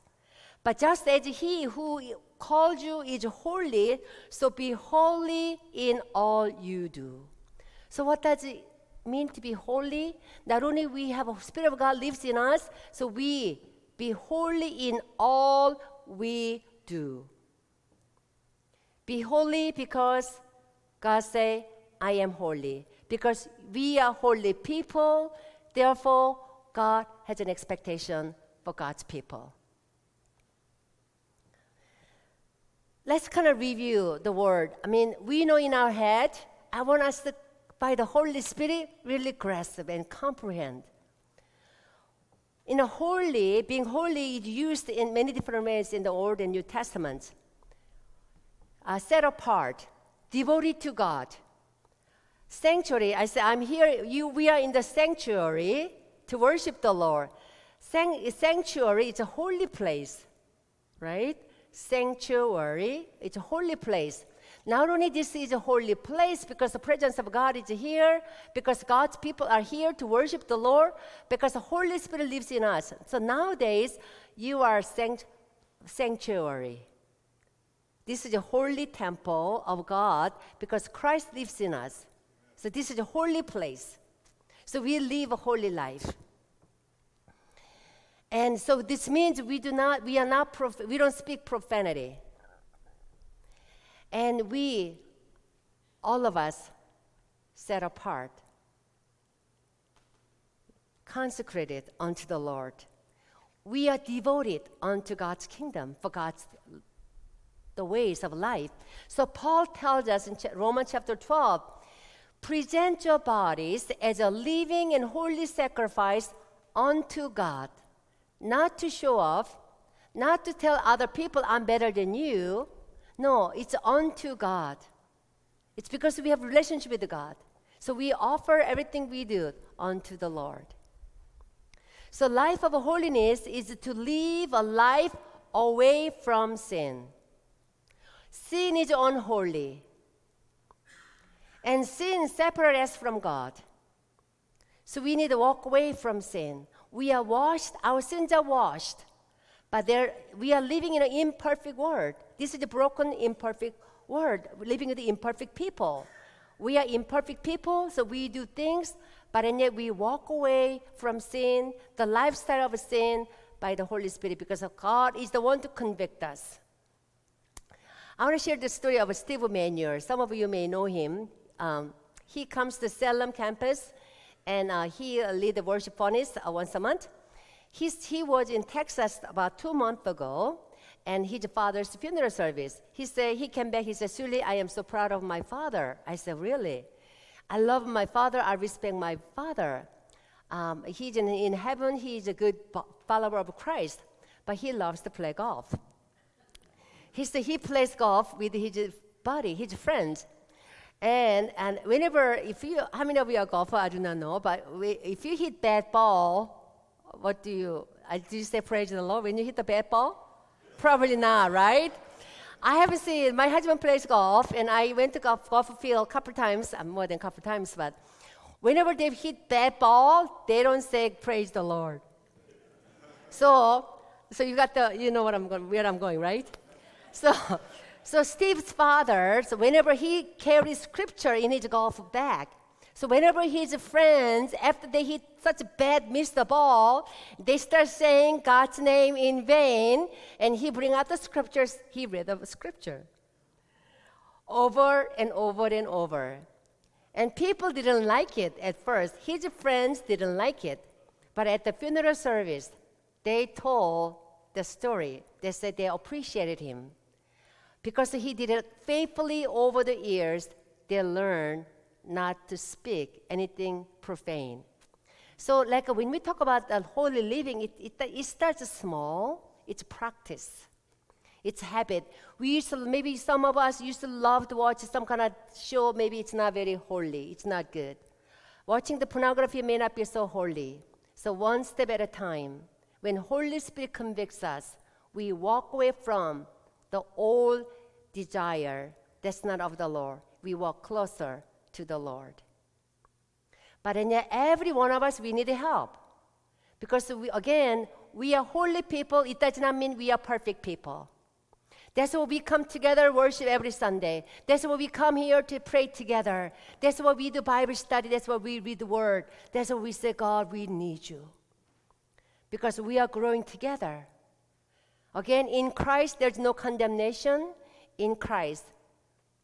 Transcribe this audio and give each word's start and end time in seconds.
But 0.62 0.78
just 0.78 1.08
as 1.08 1.24
He 1.24 1.64
who 1.64 2.16
called 2.38 2.80
you 2.80 3.00
is 3.00 3.24
holy, 3.24 3.98
so 4.28 4.50
be 4.50 4.72
holy 4.72 5.58
in 5.72 6.02
all 6.14 6.50
you 6.50 6.90
do. 6.90 7.26
So, 7.88 8.04
what 8.04 8.20
does 8.20 8.44
it 8.44 8.62
mean 9.06 9.28
to 9.30 9.40
be 9.40 9.52
holy? 9.52 10.16
Not 10.46 10.62
only 10.62 10.86
we 10.86 11.10
have 11.10 11.28
a 11.28 11.40
Spirit 11.40 11.72
of 11.72 11.78
God 11.78 11.98
lives 11.98 12.24
in 12.24 12.36
us, 12.36 12.68
so 12.92 13.06
we 13.06 13.60
be 13.96 14.10
holy 14.10 14.88
in 14.88 15.00
all 15.18 15.80
we 16.06 16.64
do. 16.86 17.28
Be 19.04 19.20
holy 19.20 19.70
because 19.72 20.40
God 21.00 21.20
say, 21.20 21.66
I 22.00 22.12
am 22.12 22.32
holy. 22.32 22.86
Because 23.08 23.48
we 23.72 23.98
are 23.98 24.12
holy 24.12 24.52
people, 24.52 25.32
therefore 25.74 26.38
God 26.72 27.06
has 27.24 27.40
an 27.40 27.48
expectation 27.48 28.34
for 28.62 28.72
God's 28.72 29.02
people. 29.02 29.54
Let's 33.04 33.28
kind 33.28 33.46
of 33.46 33.60
review 33.60 34.18
the 34.22 34.32
word. 34.32 34.72
I 34.84 34.88
mean, 34.88 35.14
we 35.20 35.44
know 35.44 35.56
in 35.56 35.72
our 35.72 35.92
head, 35.92 36.36
I 36.72 36.82
want 36.82 37.02
us 37.02 37.20
to, 37.20 37.32
by 37.78 37.94
the 37.94 38.04
Holy 38.04 38.40
Spirit, 38.40 38.88
really 39.04 39.32
grasp 39.32 39.88
and 39.88 40.08
comprehend. 40.08 40.82
In 42.66 42.80
a 42.80 42.86
holy, 42.86 43.62
being 43.62 43.84
holy 43.84 44.38
is 44.38 44.46
used 44.46 44.88
in 44.88 45.14
many 45.14 45.32
different 45.32 45.64
ways 45.64 45.92
in 45.92 46.02
the 46.02 46.10
Old 46.10 46.40
and 46.40 46.52
New 46.52 46.62
Testaments 46.62 47.32
uh, 48.86 48.98
set 48.98 49.24
apart, 49.24 49.86
devoted 50.30 50.80
to 50.80 50.92
God. 50.92 51.28
Sanctuary, 52.48 53.14
I 53.14 53.26
say, 53.26 53.40
I'm 53.40 53.60
here, 53.60 54.04
you, 54.04 54.28
we 54.28 54.48
are 54.48 54.58
in 54.58 54.72
the 54.72 54.82
sanctuary 54.82 55.92
to 56.28 56.38
worship 56.38 56.80
the 56.80 56.92
Lord. 56.92 57.28
San- 57.80 58.30
sanctuary 58.30 59.08
is 59.08 59.20
a 59.20 59.24
holy 59.24 59.66
place, 59.66 60.24
right? 61.00 61.36
Sanctuary, 61.72 63.08
it's 63.20 63.36
a 63.36 63.40
holy 63.40 63.76
place. 63.76 64.24
Not 64.66 64.90
only 64.90 65.10
this 65.10 65.34
is 65.36 65.52
a 65.52 65.60
holy 65.60 65.94
place 65.94 66.44
because 66.44 66.72
the 66.72 66.80
presence 66.80 67.20
of 67.20 67.30
God 67.30 67.56
is 67.56 67.68
here, 67.68 68.20
because 68.52 68.82
God's 68.82 69.16
people 69.16 69.46
are 69.46 69.60
here 69.60 69.92
to 69.92 70.06
worship 70.06 70.48
the 70.48 70.56
Lord, 70.56 70.92
because 71.28 71.52
the 71.52 71.60
Holy 71.60 71.98
Spirit 71.98 72.28
lives 72.28 72.50
in 72.50 72.64
us. 72.64 72.92
So 73.06 73.18
nowadays, 73.18 73.96
you 74.34 74.62
are 74.62 74.82
sanct- 74.82 75.24
sanctuary. 75.84 76.80
This 78.06 78.26
is 78.26 78.34
a 78.34 78.40
holy 78.40 78.86
temple 78.86 79.62
of 79.66 79.86
God 79.86 80.32
because 80.58 80.88
Christ 80.88 81.28
lives 81.32 81.60
in 81.60 81.72
us. 81.72 82.04
So 82.56 82.68
this 82.68 82.90
is 82.90 82.98
a 82.98 83.04
holy 83.04 83.42
place. 83.42 83.98
So 84.64 84.82
we 84.82 84.98
live 84.98 85.30
a 85.30 85.36
holy 85.36 85.70
life. 85.70 86.12
And 88.32 88.60
so 88.60 88.82
this 88.82 89.08
means 89.08 89.40
we 89.40 89.60
do 89.60 89.70
not, 89.70 90.04
we 90.04 90.18
are 90.18 90.26
not, 90.26 90.52
prof- 90.52 90.86
we 90.88 90.98
don't 90.98 91.14
speak 91.14 91.44
profanity. 91.44 92.18
And 94.16 94.50
we, 94.50 94.96
all 96.02 96.24
of 96.24 96.38
us, 96.38 96.70
set 97.54 97.82
apart, 97.82 98.30
consecrated 101.04 101.90
unto 102.00 102.26
the 102.26 102.38
Lord. 102.38 102.72
We 103.64 103.90
are 103.90 103.98
devoted 103.98 104.62
unto 104.80 105.14
God's 105.14 105.46
kingdom 105.46 105.96
for 106.00 106.08
God's 106.08 106.46
the 107.74 107.84
ways 107.84 108.24
of 108.24 108.32
life. 108.32 108.70
So 109.06 109.26
Paul 109.26 109.66
tells 109.66 110.08
us 110.08 110.26
in 110.26 110.38
Romans 110.54 110.92
chapter 110.92 111.14
12 111.14 111.60
present 112.40 113.04
your 113.04 113.18
bodies 113.18 113.92
as 114.00 114.20
a 114.20 114.30
living 114.30 114.94
and 114.94 115.04
holy 115.04 115.44
sacrifice 115.44 116.32
unto 116.74 117.28
God, 117.28 117.68
not 118.40 118.78
to 118.78 118.88
show 118.88 119.18
off, 119.18 119.58
not 120.14 120.42
to 120.46 120.54
tell 120.54 120.80
other 120.86 121.06
people 121.06 121.42
I'm 121.46 121.66
better 121.66 121.90
than 121.90 122.14
you. 122.14 122.68
No, 123.18 123.50
it's 123.56 123.74
unto 123.84 124.36
God. 124.36 124.76
It's 125.76 125.88
because 125.88 126.20
we 126.20 126.30
have 126.30 126.42
relationship 126.42 126.92
with 126.92 127.08
God. 127.08 127.36
So 127.78 127.94
we 127.94 128.12
offer 128.12 128.58
everything 128.58 129.08
we 129.08 129.24
do 129.24 129.52
unto 129.78 130.16
the 130.16 130.28
Lord. 130.28 130.66
So 132.10 132.26
life 132.26 132.64
of 132.64 132.72
holiness 132.72 133.46
is 133.46 133.76
to 133.82 133.92
live 133.92 134.52
a 134.52 134.62
life 134.62 135.14
away 135.54 136.10
from 136.24 136.56
sin. 136.56 137.04
Sin 138.30 138.76
is 138.76 138.92
unholy. 138.96 139.82
And 141.64 141.84
sin 141.84 142.28
separates 142.28 142.92
us 142.92 142.96
from 142.96 143.18
God. 143.18 143.52
So 144.84 145.00
we 145.00 145.16
need 145.16 145.30
to 145.30 145.38
walk 145.38 145.66
away 145.66 145.92
from 145.92 146.20
sin. 146.20 146.66
We 146.90 147.12
are 147.12 147.22
washed, 147.22 147.74
our 147.82 148.00
sins 148.00 148.32
are 148.32 148.42
washed. 148.42 149.04
But 149.70 149.90
we 150.38 150.52
are 150.52 150.60
living 150.60 150.94
in 150.94 151.02
an 151.02 151.12
imperfect 151.12 151.76
world. 151.76 152.14
This 152.38 152.54
is 152.54 152.60
the 152.60 152.66
broken, 152.66 153.12
imperfect 153.12 153.80
world, 154.08 154.40
living 154.58 154.88
with 154.88 154.98
the 154.98 155.08
imperfect 155.08 155.54
people. 155.54 156.06
We 156.58 156.78
are 156.78 156.84
imperfect 156.86 157.42
people, 157.42 157.90
so 157.90 158.04
we 158.04 158.28
do 158.28 158.46
things, 158.46 158.94
but 159.32 159.44
and 159.44 159.60
yet 159.60 159.74
we 159.74 159.90
walk 159.90 160.30
away 160.30 160.80
from 160.96 161.20
sin, 161.20 161.72
the 161.96 162.06
lifestyle 162.06 162.66
of 162.66 162.78
sin, 162.78 163.26
by 163.60 163.74
the 163.74 163.84
Holy 163.84 164.08
Spirit, 164.08 164.38
because 164.38 164.62
God 164.76 165.16
is 165.18 165.30
the 165.30 165.40
one 165.40 165.60
to 165.60 165.68
convict 165.68 166.22
us. 166.22 166.58
I 168.18 168.24
want 168.24 168.38
to 168.38 168.42
share 168.42 168.56
the 168.56 168.68
story 168.68 168.98
of 168.98 169.14
Steve 169.16 169.50
Manuel. 169.50 170.00
Some 170.00 170.20
of 170.20 170.32
you 170.34 170.48
may 170.48 170.66
know 170.66 170.84
him. 170.84 171.28
Um, 171.58 171.92
he 172.24 172.44
comes 172.44 172.78
to 172.78 172.88
Salem 172.88 173.32
campus, 173.32 173.92
and 174.46 174.70
uh, 174.70 174.82
he 174.84 175.22
uh, 175.22 175.32
lead 175.32 175.56
the 175.56 175.62
worship 175.62 175.96
furnace 175.96 176.36
uh, 176.36 176.50
once 176.50 176.74
a 176.74 176.80
month. 176.80 177.08
He's, 177.70 178.04
he 178.06 178.22
was 178.22 178.48
in 178.48 178.62
Texas 178.62 179.20
about 179.28 179.58
two 179.58 179.74
months 179.74 180.06
ago, 180.06 180.58
and 181.06 181.24
his 181.24 181.46
father's 181.54 181.94
funeral 181.96 182.30
service. 182.30 182.82
He 182.92 183.06
said 183.06 183.36
he 183.36 183.48
came 183.48 183.70
back. 183.70 183.84
He 183.84 183.94
said, 183.94 184.10
"Sully, 184.10 184.42
I 184.42 184.54
am 184.54 184.68
so 184.68 184.82
proud 184.82 185.12
of 185.12 185.22
my 185.22 185.40
father." 185.40 185.98
I 186.06 186.16
said, 186.16 186.38
"Really? 186.38 186.84
I 187.48 187.58
love 187.58 187.86
my 187.86 188.06
father. 188.06 188.40
I 188.40 188.54
respect 188.54 188.94
my 188.94 189.16
father. 189.34 189.88
Um, 190.50 190.84
he's 190.84 191.16
in, 191.16 191.28
in 191.28 191.52
heaven. 191.52 191.96
He's 191.96 192.28
a 192.28 192.32
good 192.34 192.56
follower 193.06 193.38
of 193.38 193.56
Christ, 193.56 194.02
but 194.44 194.56
he 194.56 194.72
loves 194.72 195.00
to 195.02 195.10
play 195.10 195.32
golf." 195.32 195.74
He 197.12 197.24
said 197.24 197.44
he 197.44 197.56
plays 197.56 197.94
golf 197.94 198.36
with 198.36 198.52
his 198.52 198.92
buddy, 199.24 199.54
his 199.54 199.72
friends. 199.72 200.26
And, 201.00 201.52
and 201.56 201.78
whenever, 201.84 202.34
if 202.34 202.64
you, 202.64 202.80
how 202.92 203.04
many 203.04 203.18
of 203.18 203.30
you 203.30 203.38
are 203.38 203.46
golfer? 203.46 203.76
I 203.76 203.88
do 203.88 203.98
not 203.98 204.16
know, 204.16 204.40
but 204.40 204.70
we, 204.74 204.98
if 205.02 205.24
you 205.24 205.36
hit 205.36 205.62
that 205.62 205.92
ball, 205.92 206.62
what 207.20 207.42
do 207.42 207.50
you, 207.50 207.88
uh, 208.10 208.18
do 208.28 208.38
you 208.38 208.44
say 208.44 208.60
praise 208.60 208.90
the 208.90 209.02
Lord 209.02 209.24
when 209.24 209.36
you 209.38 209.44
hit 209.44 209.56
the 209.56 209.64
bad 209.64 209.90
ball? 209.90 210.25
Probably 210.78 211.16
not, 211.16 211.52
right? 211.52 211.92
I 212.62 212.76
haven't 212.76 212.98
seen, 212.98 213.36
my 213.36 213.48
husband 213.48 213.80
plays 213.80 214.06
golf, 214.06 214.52
and 214.54 214.68
I 214.68 214.92
went 214.92 215.12
to 215.14 215.18
golf, 215.18 215.48
golf 215.48 215.80
field 215.80 216.06
a 216.08 216.10
couple 216.10 216.32
times, 216.34 216.74
uh, 216.74 216.84
more 216.84 217.06
than 217.06 217.16
a 217.16 217.18
couple 217.18 217.42
times, 217.42 217.74
but 217.76 217.94
whenever 218.60 218.94
they 218.94 219.10
hit 219.10 219.48
that 219.48 219.78
ball, 219.78 220.44
they 220.48 220.62
don't 220.62 220.82
say 220.82 221.10
praise 221.10 221.50
the 221.50 221.62
Lord. 221.62 222.00
So, 223.30 223.86
so 224.30 224.42
you 224.42 224.56
got 224.56 224.74
the, 224.74 224.96
you 224.98 225.10
know 225.10 225.22
what 225.22 225.34
I'm 225.34 225.48
going, 225.48 225.68
where 225.70 225.86
I'm 225.86 225.98
going, 225.98 226.18
right? 226.18 226.46
So, 227.12 227.32
so 228.02 228.22
Steve's 228.22 228.72
father, 228.72 229.42
so 229.46 229.56
whenever 229.56 229.94
he 229.94 230.24
carries 230.38 230.80
scripture 230.80 231.34
in 231.34 231.52
his 231.52 231.66
golf 231.66 232.12
bag, 232.12 232.48
so 232.96 233.06
whenever 233.06 233.42
his 233.42 233.74
friends, 233.74 234.54
after 234.62 234.86
they 234.86 235.04
hit 235.04 235.20
such 235.42 235.60
a 235.60 235.66
bad 235.66 236.10
miss 236.10 236.30
the 236.30 236.46
ball, 236.46 237.06
they 237.38 237.58
start 237.58 237.88
saying 237.88 238.40
God's 238.42 238.78
name 238.78 239.18
in 239.18 239.44
vain, 239.44 240.08
and 240.40 240.56
he 240.56 240.70
bring 240.70 240.94
out 240.94 241.10
the 241.10 241.18
scriptures. 241.18 241.76
He 241.90 242.06
read 242.06 242.24
the 242.24 242.46
scripture 242.46 243.02
over 244.48 245.10
and 245.18 245.30
over 245.32 245.66
and 245.66 245.86
over, 245.86 246.38
and 247.14 247.36
people 247.36 247.70
didn't 247.70 248.06
like 248.06 248.38
it 248.38 248.56
at 248.62 248.82
first. 248.82 249.14
His 249.26 249.46
friends 249.58 250.00
didn't 250.00 250.38
like 250.38 250.64
it, 250.64 250.82
but 251.34 251.46
at 251.46 251.64
the 251.64 251.74
funeral 251.74 252.14
service, 252.14 252.70
they 253.24 253.44
told 253.44 254.16
the 254.54 254.64
story. 254.64 255.22
They 255.42 255.52
said 255.52 255.76
they 255.76 255.88
appreciated 255.88 256.60
him 256.60 256.92
because 257.82 258.12
he 258.12 258.32
did 258.32 258.48
it 258.48 258.72
faithfully 258.86 259.44
over 259.44 259.84
the 259.84 259.98
years, 259.98 260.48
they 260.88 261.02
learned 261.02 261.66
not 262.08 262.48
to 262.48 262.56
speak 262.56 263.22
anything 263.30 263.86
profane. 264.00 264.62
So, 265.36 265.60
like 265.60 265.94
when 265.94 266.10
we 266.10 266.18
talk 266.18 266.40
about 266.40 266.68
the 266.68 266.80
holy 266.80 267.22
living, 267.22 267.62
it, 267.62 267.72
it, 267.78 267.92
it 268.00 268.24
starts 268.24 268.68
small, 268.70 269.62
it's 269.66 269.82
practice, 269.82 270.66
it's 271.44 271.60
habit. 271.60 272.04
We 272.38 272.54
used 272.54 272.70
to, 272.70 272.76
maybe 272.76 273.16
some 273.16 273.44
of 273.44 273.56
us 273.56 273.80
used 273.80 274.00
to 274.00 274.06
love 274.06 274.48
to 274.48 274.56
watch 274.56 274.78
some 274.78 275.04
kind 275.04 275.20
of 275.20 275.32
show, 275.60 275.92
maybe 275.92 276.20
it's 276.20 276.32
not 276.32 276.54
very 276.54 276.74
holy, 276.74 277.32
it's 277.32 277.44
not 277.44 277.70
good. 277.70 277.96
Watching 278.66 278.98
the 278.98 279.06
pornography 279.06 279.62
may 279.62 279.78
not 279.78 279.94
be 279.94 280.04
so 280.04 280.26
holy. 280.26 280.82
So, 281.14 281.32
one 281.32 281.64
step 281.64 281.90
at 281.90 282.00
a 282.00 282.06
time, 282.06 282.60
when 283.00 283.16
Holy 283.16 283.58
Spirit 283.60 283.92
convicts 283.92 284.42
us, 284.42 284.76
we 285.12 285.32
walk 285.32 285.72
away 285.72 285.92
from 286.02 286.46
the 286.90 287.02
old 287.16 287.64
desire 288.12 288.92
that's 289.22 289.44
not 289.44 289.60
of 289.60 289.76
the 289.76 289.88
Lord. 289.88 290.20
We 290.42 290.54
walk 290.54 290.82
closer 290.82 291.42
to 291.76 291.84
the 291.84 291.98
Lord. 291.98 292.42
But 293.82 293.96
in 293.96 294.12
every 294.30 294.72
one 294.72 294.90
of 294.90 295.02
us, 295.02 295.20
we 295.20 295.32
need 295.32 295.48
help. 295.48 295.96
Because 296.80 297.08
we, 297.10 297.30
again, 297.30 297.86
we 298.12 298.34
are 298.34 298.44
holy 298.44 298.82
people. 298.82 299.20
It 299.20 299.40
does 299.40 299.58
not 299.58 299.76
mean 299.76 299.96
we 299.96 300.10
are 300.10 300.18
perfect 300.18 300.62
people. 300.62 301.08
That's 301.94 302.12
why 302.12 302.24
we 302.24 302.40
come 302.40 302.64
together, 302.64 303.10
worship 303.10 303.46
every 303.46 303.70
Sunday. 303.70 304.24
That's 304.46 304.66
why 304.66 304.74
we 304.74 304.88
come 304.88 305.16
here 305.16 305.40
to 305.42 305.60
pray 305.60 305.86
together. 305.86 306.52
That's 306.80 307.00
why 307.00 307.12
we 307.12 307.30
do 307.30 307.40
Bible 307.40 307.74
study. 307.74 308.10
That's 308.10 308.28
why 308.28 308.36
we 308.36 308.60
read 308.60 308.80
the 308.80 308.86
Word. 308.86 309.24
That's 309.52 309.70
why 309.70 309.76
we 309.76 309.92
say, 309.92 310.12
God, 310.12 310.52
we 310.52 310.66
need 310.66 311.08
you. 311.08 311.26
Because 312.50 312.78
we 312.80 312.98
are 312.98 313.08
growing 313.08 313.42
together. 313.42 314.06
Again, 315.14 315.48
in 315.48 315.70
Christ, 315.70 316.18
there's 316.18 316.38
no 316.38 316.52
condemnation 316.52 317.54
in 317.96 318.14
Christ. 318.14 318.64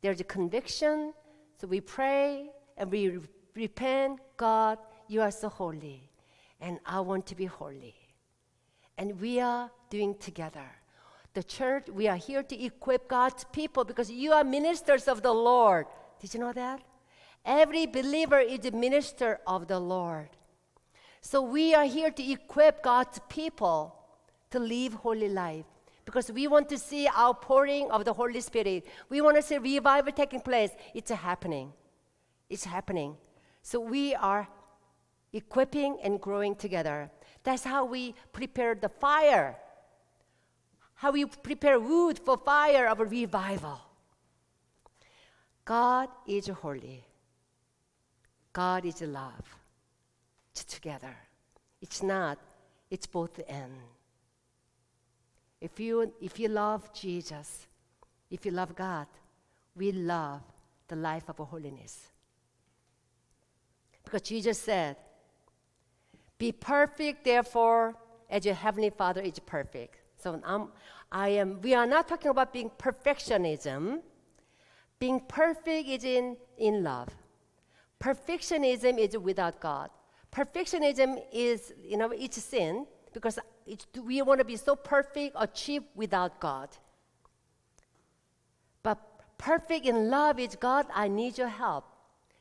There's 0.03 0.21
a 0.21 0.25
conviction. 0.25 1.15
So 1.63 1.69
we 1.69 1.81
pray 1.81 2.51
and 2.77 2.91
we 2.91 3.21
repent 3.55 4.19
God, 4.37 4.79
you 5.07 5.23
are 5.23 5.31
so 5.31 5.49
holy, 5.49 6.11
and 6.61 6.81
I 6.85 6.99
want 6.99 7.25
to 7.27 7.37
be 7.37 7.45
holy. 7.45 7.95
And 8.99 9.21
we 9.21 9.39
are 9.39 9.71
doing 9.89 10.17
together. 10.19 10.69
The 11.35 11.45
church, 11.45 11.87
we 11.89 12.09
are 12.09 12.17
here 12.17 12.43
to 12.43 12.65
equip 12.65 13.07
God's 13.07 13.45
people 13.53 13.85
because 13.85 14.11
you 14.11 14.33
are 14.33 14.43
ministers 14.43 15.07
of 15.07 15.23
the 15.23 15.31
Lord. 15.33 15.87
Did 16.19 16.35
you 16.35 16.41
know 16.41 16.53
that? 16.53 16.83
Every 17.45 17.87
believer 17.87 18.41
is 18.41 18.67
a 18.67 18.73
minister 18.73 19.39
of 19.47 19.69
the 19.69 19.79
Lord. 19.79 20.31
So 21.21 21.43
we 21.43 21.77
are 21.77 21.87
here 21.87 22.11
to 22.11 22.33
equip 22.33 22.83
God's 22.83 23.21
people 23.29 23.95
to 24.51 24.59
live 24.59 24.95
holy 24.95 25.29
life 25.29 25.72
because 26.05 26.31
we 26.31 26.47
want 26.49 26.69
to 26.69 26.79
see 26.79 27.09
outpouring 27.09 27.91
of 27.91 28.05
the 28.05 28.13
Holy 28.13 28.41
Spirit. 28.41 28.87
We 29.09 29.21
want 29.21 29.37
to 29.37 29.43
see 29.43 29.59
revival 29.59 30.13
taking 30.13 30.41
place. 30.41 30.71
It's 30.95 31.11
happening. 31.11 31.73
It's 32.51 32.65
happening. 32.65 33.17
So 33.63 33.81
we 33.81 34.15
are 34.15 34.49
equipping 35.33 35.99
and 36.03 36.21
growing 36.21 36.55
together. 36.55 37.11
That's 37.45 37.65
how 37.65 37.85
we 37.85 38.15
prepare 38.33 38.75
the 38.75 38.89
fire. 38.89 39.57
How 40.95 41.13
we 41.13 41.25
prepare 41.25 41.81
wood 41.81 42.19
for 42.19 42.37
fire 42.37 42.89
of 42.89 43.01
revival. 43.01 43.81
God 45.65 46.09
is 46.27 46.49
holy. 46.49 47.05
God 48.53 48.85
is 48.85 49.01
love. 49.01 49.57
It's 50.51 50.65
together. 50.65 51.17
It's 51.81 52.03
not, 52.03 52.39
it's 52.91 53.07
both 53.07 53.41
and. 53.49 53.73
If 55.63 55.79
you, 55.79 56.13
if 56.21 56.41
you 56.41 56.49
love 56.49 56.93
Jesus, 56.93 57.69
if 58.33 58.45
you 58.45 58.51
love 58.51 58.75
God, 58.75 59.07
we 59.77 59.93
love 59.93 60.41
the 60.89 60.97
life 60.97 61.23
of 61.29 61.37
holiness. 61.37 62.09
Because 64.03 64.23
Jesus 64.23 64.59
said, 64.59 64.97
Be 66.37 66.51
perfect, 66.51 67.25
therefore, 67.25 67.95
as 68.29 68.45
your 68.45 68.57
heavenly 68.57 68.91
Father 68.91 69.21
is 69.21 69.39
perfect. 69.39 69.99
So 70.21 70.41
I'm, 70.45 70.73
I 71.13 71.29
am, 71.29 71.61
we 71.63 71.75
are 71.75 71.87
not 71.87 72.09
talking 72.09 72.33
about 72.33 72.53
being 72.53 72.71
perfectionism. 72.71 74.01
Being 74.99 75.21
perfect 75.21 75.89
is 75.89 76.03
in, 76.03 76.37
in 76.59 76.83
love. 76.83 77.09
Perfectionism 78.01 78.99
is 78.99 79.17
without 79.17 79.61
God. 79.61 79.91
Perfectionism 80.33 81.23
is, 81.33 81.73
you 81.85 81.97
know, 81.97 82.11
it's 82.11 82.43
sin 82.43 82.85
because 83.13 83.39
we 84.05 84.23
want 84.23 84.41
to 84.41 84.45
be 84.45 84.57
so 84.57 84.77
perfect, 84.77 85.37
achieve 85.39 85.83
without 85.95 86.41
God. 86.41 86.69
But 88.83 88.99
perfect 89.39 89.87
in 89.87 90.11
love 90.11 90.39
is 90.39 90.57
God, 90.57 90.87
I 90.95 91.09
need 91.09 91.39
your 91.39 91.49
help. 91.49 91.85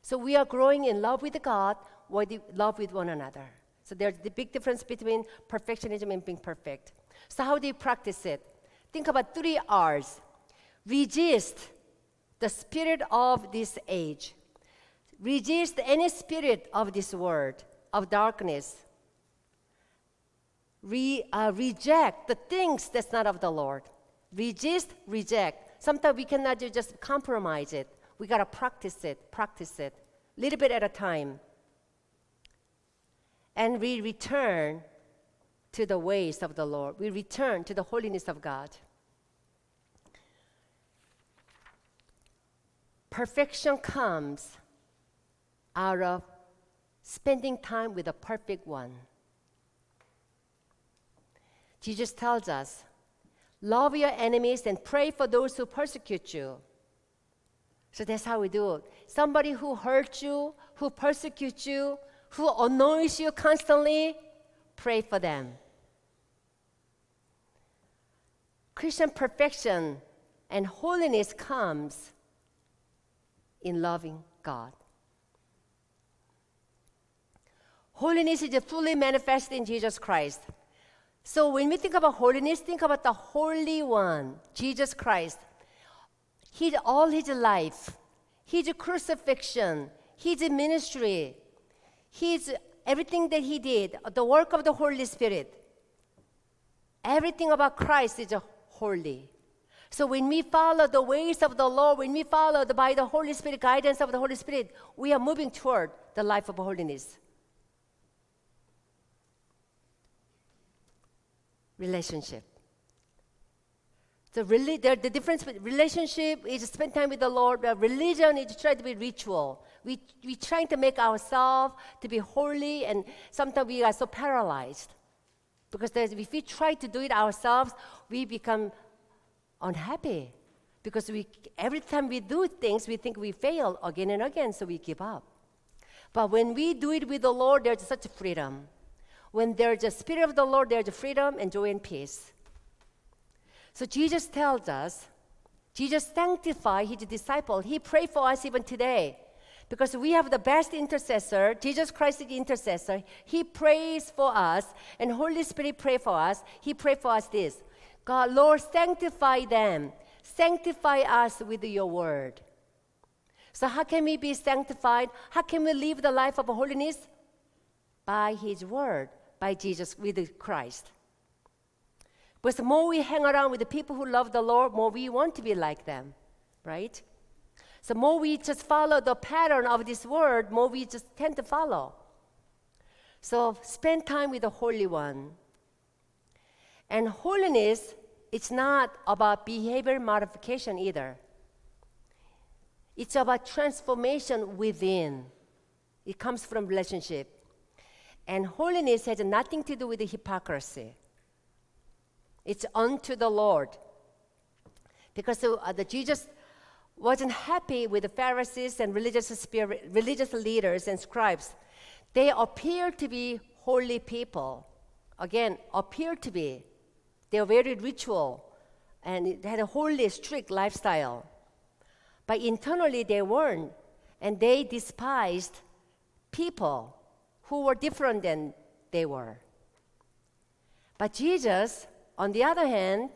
So 0.02 0.18
we 0.18 0.36
are 0.36 0.44
growing 0.44 0.86
in 0.86 1.00
love 1.00 1.22
with 1.22 1.40
God, 1.42 1.76
with 2.08 2.32
love 2.54 2.78
with 2.78 2.92
one 2.92 3.08
another. 3.08 3.48
So 3.84 3.94
there's 3.94 4.18
the 4.18 4.30
big 4.30 4.52
difference 4.52 4.82
between 4.82 5.24
perfectionism 5.48 6.12
and 6.12 6.24
being 6.24 6.38
perfect. 6.38 6.92
So 7.28 7.44
how 7.44 7.58
do 7.58 7.66
you 7.66 7.74
practice 7.74 8.26
it? 8.26 8.44
Think 8.92 9.08
about 9.08 9.34
three 9.34 9.58
R's. 9.68 10.20
Resist 10.86 11.58
the 12.40 12.48
spirit 12.48 13.02
of 13.10 13.52
this 13.52 13.78
age. 13.86 14.34
Resist 15.20 15.78
any 15.84 16.08
spirit 16.08 16.68
of 16.72 16.92
this 16.92 17.14
world, 17.14 17.62
of 17.92 18.10
darkness, 18.10 18.76
re, 20.82 21.24
uh, 21.32 21.52
reject 21.54 22.28
the 22.28 22.34
things 22.34 22.88
that's 22.88 23.12
not 23.12 23.26
of 23.26 23.40
the 23.40 23.50
Lord. 23.50 23.82
Resist, 24.34 24.94
reject. 25.06 25.82
Sometimes 25.82 26.16
we 26.16 26.24
cannot 26.24 26.58
just 26.58 27.00
compromise 27.00 27.72
it. 27.72 27.88
We 28.18 28.26
got 28.26 28.38
to 28.38 28.46
practice 28.46 29.04
it, 29.04 29.30
practice 29.30 29.78
it, 29.78 29.94
little 30.36 30.58
bit 30.58 30.70
at 30.70 30.82
a 30.82 30.88
time. 30.88 31.40
And 33.56 33.80
we 33.80 34.00
return 34.00 34.82
to 35.72 35.86
the 35.86 35.98
ways 35.98 36.42
of 36.42 36.54
the 36.54 36.64
Lord. 36.64 36.96
We 36.98 37.10
return 37.10 37.64
to 37.64 37.74
the 37.74 37.82
holiness 37.82 38.28
of 38.28 38.40
God. 38.40 38.70
Perfection 43.10 43.76
comes 43.78 44.56
out 45.76 46.00
of 46.00 46.22
spending 47.02 47.58
time 47.58 47.94
with 47.94 48.06
the 48.06 48.12
perfect 48.12 48.66
one. 48.66 48.92
Jesus 51.82 52.12
tells 52.12 52.48
us, 52.48 52.84
Love 53.60 53.94
your 53.94 54.12
enemies 54.16 54.62
and 54.66 54.82
pray 54.82 55.10
for 55.10 55.26
those 55.26 55.56
who 55.56 55.66
persecute 55.66 56.34
you. 56.34 56.56
So 57.92 58.04
that's 58.04 58.24
how 58.24 58.40
we 58.40 58.48
do 58.48 58.76
it. 58.76 58.84
Somebody 59.06 59.52
who 59.52 59.76
hurts 59.76 60.22
you, 60.22 60.54
who 60.76 60.90
persecutes 60.90 61.66
you, 61.66 61.98
who 62.30 62.52
annoys 62.64 63.20
you 63.20 63.30
constantly, 63.30 64.16
pray 64.74 65.02
for 65.02 65.18
them. 65.18 65.52
Christian 68.74 69.10
perfection 69.10 69.98
and 70.50 70.66
holiness 70.66 71.32
comes 71.32 72.12
in 73.60 73.80
loving 73.80 74.24
God. 74.42 74.72
Holiness 77.92 78.42
is 78.42 78.64
fully 78.64 78.96
manifested 78.96 79.58
in 79.58 79.64
Jesus 79.64 79.98
Christ. 79.98 80.40
So 81.24 81.50
when 81.52 81.68
we 81.68 81.76
think 81.76 81.94
about 81.94 82.14
holiness, 82.14 82.60
think 82.60 82.82
about 82.82 83.02
the 83.02 83.12
Holy 83.12 83.82
One, 83.82 84.36
Jesus 84.54 84.92
Christ. 84.92 85.38
He, 86.50 86.76
all 86.84 87.08
his 87.08 87.28
life, 87.28 87.96
His 88.44 88.70
crucifixion, 88.76 89.90
His 90.16 90.40
ministry, 90.50 91.34
His 92.10 92.52
everything 92.86 93.28
that 93.30 93.42
He 93.42 93.58
did, 93.58 93.96
the 94.12 94.24
work 94.24 94.52
of 94.52 94.64
the 94.64 94.72
Holy 94.72 95.04
Spirit. 95.04 95.54
Everything 97.04 97.50
about 97.50 97.76
Christ 97.76 98.18
is 98.18 98.34
holy. 98.68 99.30
So 99.90 100.06
when 100.06 100.28
we 100.28 100.42
follow 100.42 100.86
the 100.86 101.02
ways 101.02 101.42
of 101.42 101.56
the 101.56 101.68
Lord, 101.68 101.98
when 101.98 102.12
we 102.12 102.22
follow 102.22 102.64
the, 102.64 102.74
by 102.74 102.94
the 102.94 103.04
Holy 103.04 103.32
Spirit 103.32 103.60
guidance 103.60 104.00
of 104.00 104.10
the 104.10 104.18
Holy 104.18 104.34
Spirit, 104.34 104.74
we 104.96 105.12
are 105.12 105.18
moving 105.18 105.50
toward 105.50 105.90
the 106.14 106.22
life 106.22 106.48
of 106.48 106.56
holiness. 106.56 107.18
Relationship. 111.82 112.44
The, 114.34 114.44
the, 114.44 114.98
the 115.02 115.10
difference 115.10 115.44
with 115.44 115.56
relationship 115.60 116.46
is 116.46 116.62
spend 116.70 116.94
time 116.94 117.10
with 117.10 117.18
the 117.18 117.28
Lord, 117.28 117.62
but 117.62 117.80
religion 117.80 118.38
is 118.38 118.54
try 118.56 118.74
to 118.74 118.84
be 118.84 118.94
ritual. 118.94 119.64
We, 119.84 119.98
we 120.24 120.36
trying 120.36 120.68
to 120.68 120.76
make 120.76 121.00
ourselves 121.00 121.74
to 122.00 122.06
be 122.08 122.18
holy, 122.18 122.86
and 122.86 123.04
sometimes 123.32 123.66
we 123.66 123.82
are 123.82 123.92
so 123.92 124.06
paralyzed. 124.06 124.94
Because 125.72 125.90
if 125.96 126.30
we 126.30 126.40
try 126.40 126.74
to 126.74 126.86
do 126.86 127.00
it 127.00 127.10
ourselves, 127.10 127.72
we 128.08 128.26
become 128.26 128.70
unhappy 129.60 130.32
because 130.84 131.10
we, 131.10 131.26
every 131.58 131.80
time 131.80 132.08
we 132.08 132.20
do 132.20 132.46
things, 132.46 132.86
we 132.86 132.96
think 132.96 133.16
we 133.16 133.32
fail 133.32 133.76
again 133.82 134.10
and 134.10 134.22
again, 134.22 134.52
so 134.52 134.66
we 134.66 134.78
give 134.78 135.00
up. 135.00 135.24
But 136.12 136.30
when 136.30 136.54
we 136.54 136.74
do 136.74 136.92
it 136.92 137.08
with 137.08 137.22
the 137.22 137.32
Lord, 137.32 137.64
there's 137.64 137.82
such 137.82 138.06
freedom. 138.14 138.68
When 139.32 139.54
there's 139.54 139.84
a 139.84 139.90
spirit 139.90 140.24
of 140.24 140.36
the 140.36 140.44
Lord, 140.44 140.70
there's 140.70 140.88
freedom 140.90 141.36
and 141.40 141.50
joy 141.50 141.70
and 141.70 141.82
peace. 141.82 142.32
So 143.74 143.86
Jesus 143.86 144.26
tells 144.26 144.68
us, 144.68 145.06
Jesus 145.74 146.06
sanctified 146.14 146.88
his 146.88 146.98
disciple. 146.98 147.60
He 147.60 147.78
prayed 147.78 148.10
for 148.10 148.28
us 148.28 148.44
even 148.44 148.62
today. 148.62 149.18
Because 149.70 149.96
we 149.96 150.10
have 150.10 150.30
the 150.30 150.38
best 150.38 150.74
intercessor, 150.74 151.54
Jesus 151.54 151.90
Christ 151.90 152.20
is 152.20 152.26
the 152.26 152.36
intercessor. 152.36 153.02
He 153.24 153.42
prays 153.42 154.10
for 154.10 154.36
us, 154.36 154.66
and 154.98 155.10
Holy 155.10 155.42
Spirit 155.42 155.78
pray 155.78 155.96
for 155.96 156.14
us. 156.14 156.42
He 156.60 156.74
prayed 156.74 156.98
for 156.98 157.12
us 157.12 157.26
this 157.28 157.56
God, 158.04 158.32
Lord, 158.32 158.60
sanctify 158.60 159.46
them. 159.46 159.92
Sanctify 160.22 161.00
us 161.00 161.40
with 161.40 161.64
your 161.64 161.86
word. 161.86 162.40
So, 163.52 163.66
how 163.66 163.84
can 163.84 164.04
we 164.04 164.16
be 164.16 164.34
sanctified? 164.34 165.10
How 165.30 165.42
can 165.42 165.64
we 165.64 165.72
live 165.72 166.00
the 166.02 166.10
life 166.10 166.38
of 166.38 166.46
holiness? 166.46 166.98
By 168.04 168.34
His 168.34 168.64
word, 168.64 169.08
by 169.42 169.54
Jesus, 169.54 169.98
with 169.98 170.38
Christ. 170.38 170.92
Because 172.40 172.54
the 172.54 172.62
more 172.62 172.86
we 172.86 173.02
hang 173.02 173.24
around 173.24 173.50
with 173.50 173.58
the 173.58 173.66
people 173.66 173.96
who 173.96 174.06
love 174.06 174.30
the 174.30 174.40
Lord, 174.40 174.72
more 174.72 174.88
we 174.88 175.08
want 175.08 175.34
to 175.34 175.42
be 175.42 175.52
like 175.56 175.84
them, 175.84 176.14
right? 176.64 177.02
So, 177.80 177.94
more 177.94 178.20
we 178.20 178.38
just 178.38 178.62
follow 178.62 179.00
the 179.00 179.16
pattern 179.16 179.66
of 179.66 179.84
this 179.84 180.06
word, 180.06 180.52
more 180.52 180.68
we 180.68 180.84
just 180.84 181.06
tend 181.16 181.34
to 181.38 181.42
follow. 181.42 181.92
So, 183.20 183.58
spend 183.62 184.06
time 184.06 184.30
with 184.30 184.42
the 184.42 184.50
Holy 184.50 184.86
One. 184.86 185.32
And 186.88 187.08
holiness, 187.08 187.96
it's 188.30 188.52
not 188.52 188.92
about 189.08 189.44
behavior 189.44 189.98
modification 189.98 190.78
either. 190.78 191.16
It's 192.96 193.16
about 193.16 193.44
transformation 193.44 194.56
within. 194.56 195.24
It 196.06 196.20
comes 196.20 196.46
from 196.46 196.68
relationship. 196.68 197.31
And 198.32 198.46
holiness 198.46 199.04
has 199.04 199.18
nothing 199.18 199.62
to 199.64 199.76
do 199.76 199.86
with 199.88 200.00
hypocrisy. 200.00 200.96
It's 202.46 202.64
unto 202.74 203.14
the 203.14 203.28
Lord. 203.28 203.68
Because 205.12 205.44
uh, 205.44 205.70
the 205.76 205.84
Jesus 205.84 206.28
wasn't 206.96 207.32
happy 207.32 207.86
with 207.86 208.04
the 208.04 208.08
Pharisees 208.08 208.80
and 208.80 208.94
religious, 208.94 209.26
spirit, 209.38 209.86
religious 209.90 210.32
leaders 210.32 210.88
and 210.88 210.98
scribes. 210.98 211.50
They 212.14 212.32
appear 212.34 212.90
to 212.92 213.06
be 213.06 213.38
holy 213.66 213.98
people. 213.98 214.66
Again, 215.18 215.58
appear 215.74 216.16
to 216.16 216.30
be. 216.30 216.64
They 217.28 217.38
were 217.38 217.52
very 217.60 217.74
ritual 217.74 218.46
and 219.02 219.44
had 219.44 219.60
a 219.60 219.66
holy, 219.66 220.08
strict 220.08 220.50
lifestyle. 220.50 221.26
But 222.26 222.40
internally, 222.40 223.02
they 223.02 223.20
weren't. 223.20 223.72
And 224.22 224.40
they 224.40 224.64
despised 224.64 225.60
people 226.30 226.96
who 227.52 227.64
were 227.66 227.74
different 227.74 228.22
than 228.22 228.54
they 228.92 229.04
were. 229.04 229.36
But 230.96 231.12
Jesus, 231.12 231.86
on 232.16 232.32
the 232.32 232.44
other 232.44 232.66
hand, 232.66 233.10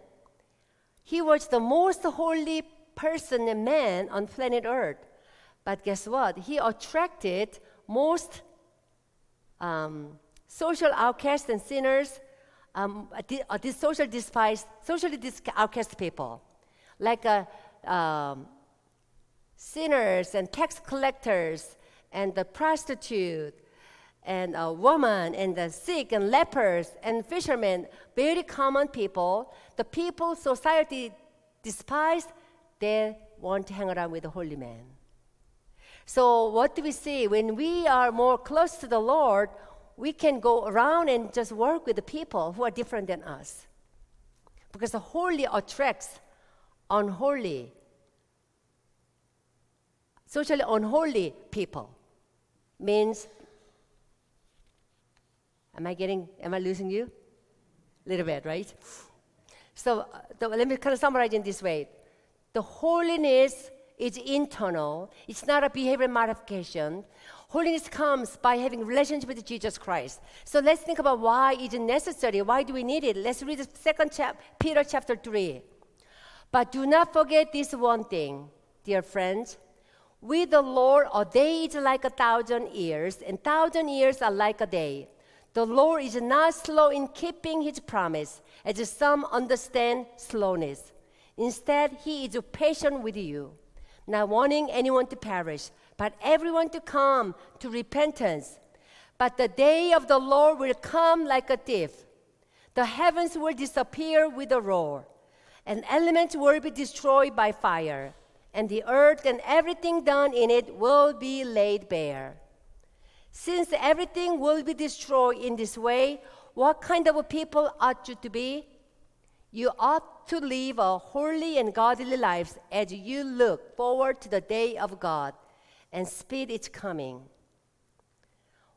he 1.02 1.22
was 1.22 1.48
the 1.48 1.58
most 1.58 2.02
holy 2.02 2.60
person 2.94 3.48
and 3.48 3.64
man 3.64 4.10
on 4.10 4.26
planet 4.26 4.64
Earth. 4.66 5.02
But 5.64 5.82
guess 5.84 6.06
what? 6.06 6.36
He 6.36 6.58
attracted 6.58 7.58
most 7.88 8.42
um, 9.58 10.18
social 10.46 10.92
outcasts 10.92 11.48
and 11.48 11.58
sinners 11.58 12.20
um, 12.74 13.08
uh, 13.18 13.56
these 13.56 13.76
social 13.76 14.06
despised, 14.06 14.66
socially 14.82 15.18
outcast 15.56 15.96
people, 15.96 16.42
like 16.98 17.24
uh, 17.24 17.46
um, 17.90 18.46
sinners 19.56 20.34
and 20.34 20.52
tax 20.52 20.78
collectors 20.78 21.78
and 22.12 22.34
the 22.34 22.44
prostitute 22.44 23.54
and 24.26 24.54
a 24.56 24.72
woman 24.72 25.34
and 25.34 25.56
the 25.56 25.70
sick 25.70 26.12
and 26.12 26.30
lepers 26.30 26.90
and 27.02 27.24
fishermen, 27.24 27.86
very 28.14 28.42
common 28.42 28.88
people. 28.88 29.54
The 29.76 29.84
people 29.84 30.34
society 30.34 31.12
despised, 31.62 32.30
they 32.80 33.16
want 33.40 33.66
to 33.68 33.74
hang 33.74 33.88
around 33.88 34.10
with 34.10 34.24
the 34.24 34.30
holy 34.30 34.56
man. 34.56 34.82
So 36.04 36.48
what 36.50 36.74
do 36.76 36.82
we 36.82 36.92
see? 36.92 37.26
When 37.26 37.56
we 37.56 37.86
are 37.86 38.12
more 38.12 38.38
close 38.38 38.76
to 38.76 38.86
the 38.86 38.98
Lord, 38.98 39.50
we 39.96 40.12
can 40.12 40.40
go 40.40 40.66
around 40.66 41.08
and 41.08 41.32
just 41.32 41.52
work 41.52 41.86
with 41.86 41.96
the 41.96 42.02
people 42.02 42.52
who 42.52 42.64
are 42.64 42.70
different 42.70 43.06
than 43.06 43.22
us. 43.22 43.66
Because 44.72 44.90
the 44.90 44.98
holy 44.98 45.46
attracts 45.50 46.20
unholy, 46.90 47.72
socially 50.26 50.62
unholy 50.66 51.34
people. 51.50 51.90
Means, 52.78 53.26
am 55.76 55.86
I 55.86 55.94
getting, 55.94 56.28
am 56.42 56.54
I 56.54 56.58
losing 56.58 56.90
you? 56.90 57.10
A 58.06 58.08
little 58.08 58.26
bit, 58.26 58.44
right? 58.44 58.72
So 59.74 60.06
uh, 60.40 60.48
let 60.48 60.66
me 60.66 60.76
kind 60.76 60.94
of 60.94 60.98
summarize 60.98 61.32
in 61.32 61.42
this 61.42 61.62
way. 61.62 61.88
The 62.52 62.62
holiness 62.62 63.70
is 63.98 64.16
internal. 64.16 65.12
It's 65.28 65.46
not 65.46 65.64
a 65.64 65.70
behavior 65.70 66.08
modification. 66.08 67.04
Holiness 67.48 67.88
comes 67.88 68.36
by 68.36 68.56
having 68.56 68.84
relationship 68.84 69.28
with 69.28 69.44
Jesus 69.44 69.78
Christ. 69.78 70.20
So 70.44 70.60
let's 70.60 70.82
think 70.82 70.98
about 70.98 71.20
why 71.20 71.52
is 71.52 71.74
it 71.74 71.80
necessary? 71.80 72.42
Why 72.42 72.62
do 72.62 72.72
we 72.72 72.82
need 72.82 73.04
it? 73.04 73.16
Let's 73.16 73.42
read 73.42 73.66
second 73.76 74.10
chapter, 74.12 74.38
Peter 74.58 74.84
chapter 74.84 75.16
3. 75.16 75.62
But 76.50 76.72
do 76.72 76.86
not 76.86 77.12
forget 77.12 77.52
this 77.52 77.72
one 77.72 78.04
thing, 78.04 78.48
dear 78.84 79.02
friends. 79.02 79.58
With 80.20 80.50
the 80.50 80.62
Lord, 80.62 81.06
a 81.14 81.24
day 81.24 81.64
is 81.64 81.74
like 81.74 82.04
a 82.04 82.10
thousand 82.10 82.72
years, 82.72 83.18
and 83.18 83.42
thousand 83.42 83.88
years 83.88 84.22
are 84.22 84.30
like 84.30 84.60
a 84.60 84.66
day. 84.66 85.08
The 85.56 85.64
Lord 85.64 86.02
is 86.02 86.20
not 86.20 86.52
slow 86.52 86.90
in 86.90 87.08
keeping 87.08 87.62
his 87.62 87.80
promise, 87.80 88.42
as 88.62 88.90
some 88.90 89.24
understand 89.32 90.04
slowness. 90.18 90.92
Instead, 91.38 91.96
he 92.04 92.26
is 92.26 92.36
patient 92.52 93.00
with 93.00 93.16
you, 93.16 93.52
not 94.06 94.28
wanting 94.28 94.70
anyone 94.70 95.06
to 95.06 95.16
perish 95.16 95.70
but 95.96 96.12
everyone 96.22 96.68
to 96.68 96.80
come 96.82 97.34
to 97.60 97.70
repentance. 97.70 98.60
But 99.16 99.38
the 99.38 99.48
day 99.48 99.94
of 99.94 100.08
the 100.08 100.18
Lord 100.18 100.58
will 100.58 100.74
come 100.74 101.24
like 101.24 101.48
a 101.48 101.56
thief. 101.56 102.04
The 102.74 102.84
heavens 102.84 103.38
will 103.38 103.54
disappear 103.54 104.28
with 104.28 104.52
a 104.52 104.60
roar, 104.60 105.08
and 105.64 105.84
elements 105.88 106.36
will 106.36 106.60
be 106.60 106.70
destroyed 106.70 107.34
by 107.34 107.52
fire, 107.52 108.12
and 108.52 108.68
the 108.68 108.84
earth 108.86 109.24
and 109.24 109.40
everything 109.46 110.04
done 110.04 110.34
in 110.34 110.50
it 110.50 110.76
will 110.76 111.14
be 111.14 111.44
laid 111.44 111.88
bare. 111.88 112.42
Since 113.38 113.68
everything 113.78 114.40
will 114.40 114.62
be 114.62 114.72
destroyed 114.72 115.36
in 115.36 115.56
this 115.56 115.76
way, 115.76 116.22
what 116.54 116.80
kind 116.80 117.06
of 117.06 117.28
people 117.28 117.70
ought 117.78 118.08
you 118.08 118.14
to 118.22 118.30
be? 118.30 118.66
You 119.50 119.72
ought 119.78 120.26
to 120.28 120.40
live 120.40 120.78
a 120.78 120.96
holy 120.96 121.58
and 121.58 121.74
godly 121.74 122.16
lives 122.16 122.56
as 122.72 122.90
you 122.90 123.22
look 123.22 123.76
forward 123.76 124.22
to 124.22 124.30
the 124.30 124.40
day 124.40 124.78
of 124.78 124.98
God 124.98 125.34
and 125.92 126.08
speed 126.08 126.50
its 126.50 126.66
coming. 126.66 127.20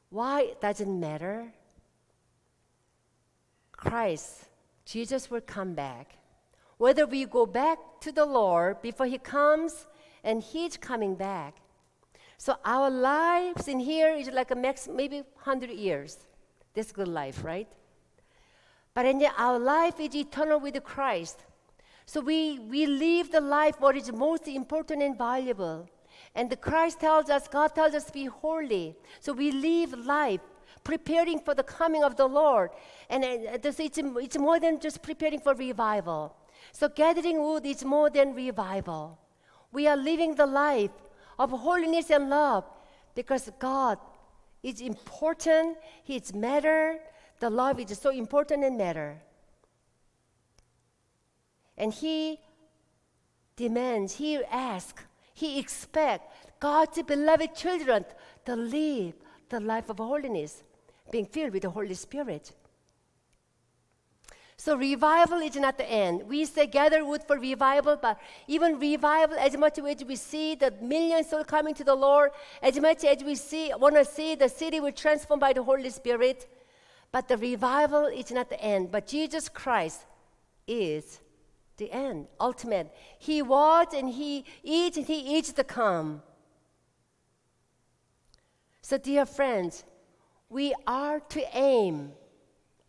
Why 0.10 0.56
does 0.60 0.82
it 0.82 0.90
matter? 0.90 1.54
Christ, 3.72 4.44
Jesus 4.84 5.32
will 5.32 5.42
come 5.42 5.74
back. 5.74 6.18
Whether 6.78 7.08
we 7.08 7.24
go 7.24 7.46
back 7.46 7.78
to 8.02 8.12
the 8.12 8.26
Lord 8.26 8.82
before 8.82 9.06
He 9.06 9.20
comes 9.20 9.88
and 10.22 10.44
He's 10.44 10.76
coming 10.76 11.16
back. 11.16 11.62
So 12.40 12.56
our 12.64 12.90
lives 12.90 13.68
in 13.68 13.82
here 13.82 14.16
is 14.16 14.30
like 14.30 14.52
a 14.52 14.56
max, 14.56 14.88
maybe 14.88 15.18
100 15.18 15.72
years. 15.72 16.18
That's 16.74 16.94
good 16.94 17.10
life, 17.10 17.44
right? 17.44 17.68
But 18.94 19.06
in 19.06 19.22
our 19.38 19.60
life 19.60 20.00
is 20.00 20.16
eternal 20.16 20.58
with 20.58 20.82
Christ. 20.82 21.44
So 22.06 22.22
we, 22.22 22.60
we 22.60 22.86
live 22.86 23.30
the 23.30 23.42
life 23.42 23.76
what 23.80 23.98
is 23.98 24.10
most 24.14 24.48
important 24.48 25.04
and 25.04 25.18
valuable. 25.18 25.90
And 26.34 26.50
the 26.50 26.56
Christ 26.56 27.02
tells 27.02 27.30
us, 27.30 27.50
God 27.50 27.76
tells 27.76 27.94
us 27.94 28.06
to 28.06 28.14
be 28.14 28.26
holy. 28.26 28.96
So 29.20 29.34
we 29.34 29.52
live 29.52 29.94
life 30.06 30.40
preparing 30.86 31.40
for 31.40 31.54
the 31.54 31.64
coming 31.64 32.06
of 32.06 32.16
the 32.16 32.26
Lord. 32.26 32.70
And 33.10 33.26
it's, 33.26 33.82
it's 33.82 34.38
more 34.38 34.62
than 34.62 34.80
just 34.80 35.04
preparing 35.04 35.42
for 35.42 35.56
revival. 35.56 36.38
So 36.72 36.88
gathering 36.88 37.42
wood 37.42 37.66
is 37.66 37.84
more 37.84 38.10
than 38.10 38.34
revival. 38.34 39.20
We 39.74 39.88
are 39.88 39.98
living 39.98 40.36
the 40.36 40.46
life 40.46 40.92
of 41.40 41.52
holiness 41.52 42.12
and 42.12 42.30
love 42.30 42.66
because 43.16 43.50
God 43.58 43.98
is 44.62 44.82
important, 44.82 45.78
He's 46.04 46.34
matter, 46.34 47.00
the 47.40 47.50
love 47.50 47.80
is 47.80 47.98
so 47.98 48.12
important 48.12 48.64
and 48.66 48.78
matter. 48.78 49.22
And 51.78 51.94
He 51.94 52.40
demands, 53.56 54.16
He 54.16 54.44
asks, 54.44 55.04
He 55.34 55.58
expects 55.60 56.28
God's 56.60 57.02
beloved 57.04 57.56
children 57.56 58.04
to 58.46 58.56
live 58.56 59.14
the 59.48 59.62
life 59.62 59.90
of 59.90 59.98
holiness, 59.98 60.64
being 61.10 61.26
filled 61.26 61.54
with 61.54 61.64
the 61.64 61.70
Holy 61.70 61.94
Spirit. 61.94 62.52
So 64.60 64.76
revival 64.76 65.40
is 65.40 65.56
not 65.56 65.78
the 65.78 65.90
end. 65.90 66.24
We 66.28 66.44
say 66.44 66.68
gather 66.68 67.06
wood 67.06 67.24
for 67.24 67.40
revival, 67.40 67.96
but 67.96 68.20
even 68.46 68.78
revival, 68.78 69.38
as 69.40 69.56
much 69.56 69.80
as 69.80 70.04
we 70.04 70.18
see 70.18 70.56
the 70.56 70.74
millions 70.82 71.30
souls 71.30 71.46
coming 71.46 71.74
to 71.76 71.86
the 71.86 71.96
Lord, 71.96 72.32
as 72.62 72.78
much 72.78 73.06
as 73.06 73.24
we 73.24 73.36
see 73.36 73.72
want 73.80 73.96
to 73.96 74.04
see 74.04 74.36
the 74.36 74.50
city 74.50 74.82
will 74.82 74.92
transformed 74.92 75.40
by 75.40 75.54
the 75.54 75.64
Holy 75.64 75.90
Spirit, 75.90 76.46
but 77.10 77.30
the 77.30 77.38
revival 77.38 78.08
is 78.08 78.32
not 78.32 78.50
the 78.50 78.62
end. 78.62 78.92
But 78.92 79.08
Jesus 79.08 79.48
Christ 79.48 80.02
is 80.68 81.22
the 81.78 81.90
end, 81.90 82.28
ultimate. 82.38 82.94
He 83.18 83.42
was 83.42 83.88
and 83.96 84.10
He 84.10 84.44
is 84.62 84.98
and 84.98 85.06
He 85.06 85.38
is 85.38 85.54
to 85.54 85.64
come. 85.64 86.22
So, 88.82 88.98
dear 88.98 89.26
friends, 89.26 89.86
we 90.50 90.76
are 90.86 91.22
to 91.22 91.58
aim 91.58 92.12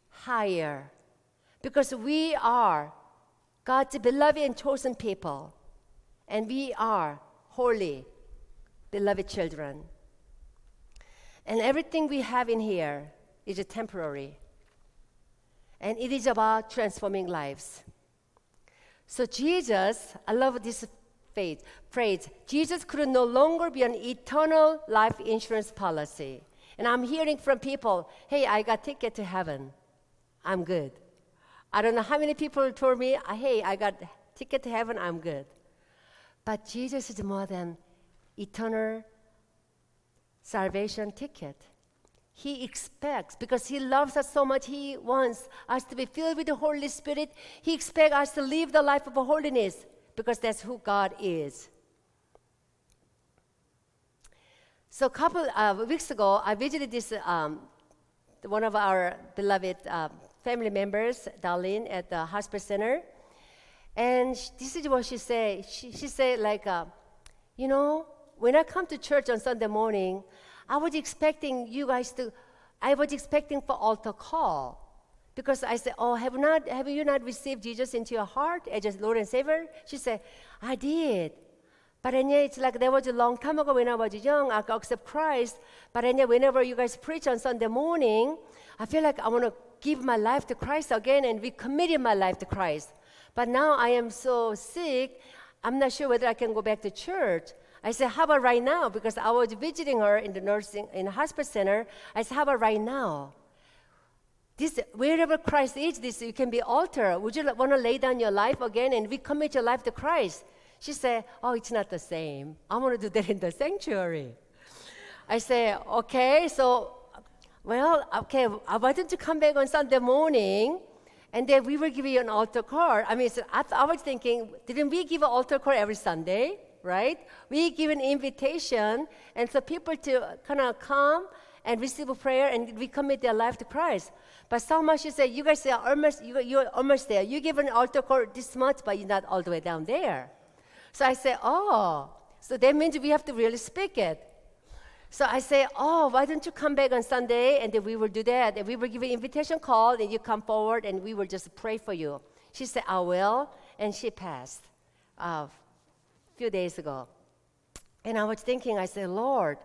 higher 0.09 0.91
because 1.63 1.95
we 1.95 2.35
are 2.37 2.93
God's 3.65 3.99
beloved 3.99 4.39
and 4.39 4.57
chosen 4.57 4.95
people, 4.95 5.55
and 6.29 6.47
we 6.47 6.75
are 6.79 7.21
holy, 7.51 8.05
beloved 8.91 9.29
children. 9.29 9.83
And 11.47 11.61
everything 11.61 12.09
we 12.09 12.21
have 12.21 12.49
in 12.49 12.61
here 12.61 13.13
is 13.47 13.65
temporary, 13.67 14.39
and 15.81 15.99
it 15.99 16.13
is 16.13 16.27
about 16.27 16.71
transforming 16.71 17.27
lives. 17.27 17.83
So, 19.07 19.27
Jesus, 19.27 20.15
I 20.27 20.33
love 20.33 20.63
this 20.63 20.87
faith, 21.33 21.63
phrase 21.91 22.29
Jesus 22.47 22.85
could 22.85 23.09
no 23.09 23.25
longer 23.25 23.71
be 23.71 23.83
an 23.83 23.95
eternal 23.95 24.81
life 24.89 25.19
insurance 25.21 25.73
policy. 25.73 26.43
And 26.79 26.89
I'm 26.89 27.03
hearing 27.03 27.37
from 27.37 27.59
people, 27.59 28.09
hey, 28.29 28.47
I 28.47 28.63
got 28.63 28.85
ticket 28.85 29.15
to 29.17 29.25
heaven. 29.25 29.73
I'm 30.45 30.65
good. 30.65 30.93
I 31.73 31.83
don't 31.83 31.95
know 31.95 32.03
how 32.03 32.19
many 32.19 32.35
people 32.35 32.73
told 32.73 32.99
me, 32.99 33.15
uh, 33.15 33.35
hey, 33.35 33.63
I 33.63 33.77
got 33.77 33.95
ticket 34.35 34.63
to 34.65 34.71
heaven, 34.71 34.99
I'm 34.99 35.21
good. 35.21 35.47
But 36.45 36.67
Jesus 36.67 37.11
is 37.11 37.23
more 37.23 37.47
than 37.47 37.77
eternal 38.37 39.05
salvation 40.43 41.13
ticket. 41.13 41.63
He 42.33 42.65
expects, 42.65 43.37
because 43.37 43.67
He 43.67 43.79
loves 43.79 44.17
us 44.17 44.33
so 44.33 44.45
much, 44.45 44.67
He 44.67 44.97
wants 44.97 45.49
us 45.69 45.85
to 45.85 45.95
be 45.95 46.07
filled 46.07 46.39
with 46.39 46.47
the 46.47 46.55
Holy 46.55 46.89
Spirit. 46.89 47.33
He 47.63 47.75
expects 47.75 48.15
us 48.15 48.31
to 48.33 48.43
live 48.43 48.73
the 48.73 48.83
life 48.83 49.07
of 49.07 49.15
holiness, 49.15 49.87
because 50.17 50.39
that's 50.39 50.63
who 50.63 50.81
God 50.83 51.15
is. 51.21 51.69
So 54.89 55.07
a 55.07 55.11
couple 55.11 55.47
of 55.57 55.89
weeks 55.89 56.11
ago, 56.11 56.41
I 56.45 56.55
visited 56.55 56.91
this 56.91 57.13
um, 57.25 57.61
one 58.43 58.65
of 58.65 58.75
our 58.75 59.17
beloved 59.37 59.77
uh, 59.89 60.09
family 60.43 60.71
members, 60.71 61.29
Darlene, 61.43 61.87
at 61.91 62.11
the 62.11 62.25
hospital 62.25 62.61
center. 62.61 63.03
And 63.97 64.35
this 64.59 64.77
is 64.77 64.89
what 64.89 65.05
she 65.05 65.19
said. 65.19 65.67
She, 65.67 65.93
she 65.93 66.09
said, 66.09 66.41
like, 66.41 66.67
uh, 66.67 66.87
you 67.57 67.69
know, 67.69 68.07
when 68.39 68.57
I 68.57 68.63
come 68.63 68.87
to 68.87 68.99
church 68.99 69.29
on 69.29 69.39
Sunday 69.41 69.67
morning, 69.67 70.23
I 70.69 70.77
was 70.77 70.95
expecting 70.95 71.67
you 71.69 71.87
guys 71.87 72.13
to, 72.13 72.33
I 72.81 72.95
was 72.95 73.13
expecting 73.13 73.61
for 73.61 73.77
altar 73.77 74.13
call. 74.13 74.87
Because 75.35 75.63
I 75.63 75.77
said, 75.77 75.95
oh, 75.99 76.15
have, 76.15 76.35
not, 76.35 76.69
have 76.69 76.89
you 76.89 77.05
not 77.05 77.23
received 77.23 77.63
Jesus 77.63 77.95
into 77.95 78.15
your 78.15 78.25
heart 78.25 78.67
as 78.69 79.01
Lord 79.01 79.17
and 79.17 79.29
Savior? 79.29 79.67
She 79.87 79.97
said, 79.97 80.21
I 80.61 80.75
did. 80.75 81.33
But 82.03 82.13
then 82.13 82.31
it's 82.31 82.59
like 82.59 82.81
there 82.81 82.91
was 82.91 83.07
a 83.07 83.13
long 83.13 83.37
time 83.37 83.59
ago 83.59 83.75
when 83.75 83.89
I 83.89 83.95
was 83.95 84.15
young, 84.15 84.51
I 84.51 84.63
accept 84.69 85.05
Christ. 85.05 85.59
But 85.93 86.03
then 86.03 86.19
whenever 86.29 86.63
you 86.63 86.75
guys 86.75 86.97
preach 86.97 87.27
on 87.29 87.39
Sunday 87.39 87.67
morning, 87.67 88.39
I 88.79 88.87
feel 88.87 89.03
like 89.03 89.19
I 89.21 89.29
want 89.29 89.45
to 89.45 89.53
give 89.81 90.05
my 90.05 90.17
life 90.17 90.47
to 90.49 90.55
Christ 90.55 90.91
again 90.93 91.25
and 91.25 91.43
recommitted 91.43 92.01
my 92.01 92.15
life 92.15 92.39
to 92.39 92.47
Christ. 92.47 92.91
But 93.35 93.49
now 93.49 93.77
I 93.77 93.91
am 93.91 94.11
so 94.11 94.55
sick, 94.55 95.21
I'm 95.63 95.79
not 95.79 95.93
sure 95.93 96.09
whether 96.09 96.27
I 96.27 96.35
can 96.35 96.53
go 96.53 96.63
back 96.63 96.81
to 96.83 96.91
church. 96.91 97.51
I 97.83 97.93
said, 97.93 98.09
How 98.09 98.25
about 98.25 98.43
right 98.43 98.63
now? 98.63 98.89
Because 98.89 99.17
I 99.17 99.31
was 99.31 99.53
visiting 99.53 100.01
her 100.01 100.19
in 100.19 100.33
the 100.33 100.41
nursing 100.41 100.89
in 100.93 101.07
the 101.07 101.11
hospital 101.11 101.45
center. 101.45 101.87
I 102.15 102.23
said, 102.23 102.35
How 102.35 102.43
about 102.43 102.61
right 102.61 102.81
now? 102.81 103.33
This 104.57 104.79
wherever 104.95 105.39
Christ 105.39 105.77
is, 105.77 105.99
this 105.99 106.21
you 106.21 106.33
can 106.33 106.51
be 106.51 106.61
altar. 106.61 107.19
Would 107.19 107.37
you 107.37 107.45
want 107.55 107.73
to 107.73 107.79
lay 107.79 107.97
down 107.97 108.21
your 108.21 108.31
life 108.31 108.61
again 108.61 108.93
and 108.93 109.11
recommit 109.11 109.55
your 109.55 109.63
life 109.63 109.83
to 109.85 109.91
Christ? 109.91 110.45
She 110.81 110.93
said, 110.93 111.25
Oh, 111.43 111.53
it's 111.53 111.73
not 111.73 111.89
the 111.89 111.99
same. 111.99 112.57
I 112.71 112.77
want 112.77 113.01
to 113.01 113.09
do 113.09 113.11
that 113.11 113.31
in 113.31 113.39
the 113.39 113.51
sanctuary. 113.51 114.35
I 115.29 115.39
said, 115.39 115.79
Okay, 115.87 116.49
so 116.49 117.00
well, 117.63 118.09
okay, 118.17 118.47
uh, 118.47 118.79
why 118.79 118.93
don't 118.93 119.11
you 119.11 119.19
come 119.19 119.39
back 119.39 119.57
on 119.57 119.67
Sunday 119.67 119.99
morning? 119.99 120.81
And 121.33 121.47
then 121.47 121.63
we 121.65 121.77
give 121.91 122.07
you 122.07 122.21
an 122.21 122.29
altar 122.29 122.63
call. 122.63 123.03
I 123.07 123.15
mean, 123.15 123.31
so 123.31 123.43
I, 123.53 123.63
I 123.73 123.85
was 123.85 124.01
thinking, 124.01 124.49
didn't 124.67 124.89
we 124.89 125.05
give 125.05 125.23
an 125.23 125.29
altar 125.29 125.59
call 125.59 125.75
every 125.75 125.95
Sunday, 125.95 126.59
right? 126.83 127.19
We 127.49 127.71
give 127.71 127.91
an 127.91 128.01
invitation, 128.01 129.07
and 129.37 129.51
so 129.51 129.61
people 129.61 129.97
to 129.97 130.39
kind 130.47 130.61
of 130.61 130.79
come 130.81 131.29
and 131.65 131.81
receive 131.81 132.09
a 132.09 132.15
prayer 132.15 132.49
and 132.49 132.77
recommit 132.79 133.21
their 133.21 133.35
life 133.35 133.59
to 133.59 133.65
Christ. 133.65 134.11
But 134.49 134.63
someone 134.63 134.99
she 134.99 135.11
said, 135.11 135.31
you 135.31 135.45
guys 135.45 135.65
are 135.67 135.89
almost, 135.89 136.25
you, 136.25 136.41
you're 136.41 136.69
almost 136.71 137.09
there. 137.09 137.23
You 137.23 137.41
give 137.41 137.59
an 137.59 137.69
altar 137.69 138.03
call 138.03 138.25
this 138.33 138.57
much, 138.57 138.81
but 138.85 138.99
you're 138.99 139.07
not 139.07 139.25
all 139.27 139.43
the 139.43 139.51
way 139.51 139.61
down 139.61 139.85
there. 139.85 140.31
So 140.93 141.05
I 141.05 141.13
said, 141.13 141.39
oh, 141.43 142.11
so 142.41 142.57
that 142.57 142.75
means 142.75 142.99
we 142.99 143.11
have 143.11 143.25
to 143.27 143.35
really 143.35 143.59
speak 143.59 143.99
it. 143.99 144.27
So 145.11 145.27
I 145.29 145.41
say, 145.41 145.67
oh, 145.77 146.09
why 146.09 146.25
don't 146.25 146.45
you 146.47 146.53
come 146.53 146.75
back 146.75 146.93
on 146.93 147.03
Sunday? 147.03 147.59
And 147.59 147.73
then 147.73 147.83
we 147.83 147.97
will 147.97 148.09
do 148.09 148.23
that. 148.23 148.57
And 148.57 148.67
we 148.67 148.77
will 148.77 148.89
give 148.89 149.03
an 149.03 149.11
invitation 149.11 149.59
call, 149.59 149.95
and 149.95 150.11
you 150.11 150.19
come 150.19 150.41
forward, 150.41 150.85
and 150.85 151.03
we 151.03 151.15
will 151.15 151.27
just 151.27 151.55
pray 151.57 151.79
for 151.79 151.93
you. 151.93 152.21
She 152.53 152.65
said, 152.67 152.85
I 152.87 153.01
will. 153.01 153.51
And 153.79 153.95
she 153.95 154.11
passed 154.11 154.63
a 155.19 155.25
uh, 155.25 155.47
few 156.37 156.49
days 156.49 156.79
ago. 156.79 157.09
And 158.05 158.19
I 158.19 158.25
was 158.25 158.41
thinking, 158.41 158.79
I 158.79 158.87
said, 158.87 159.11
Lord, 159.11 159.59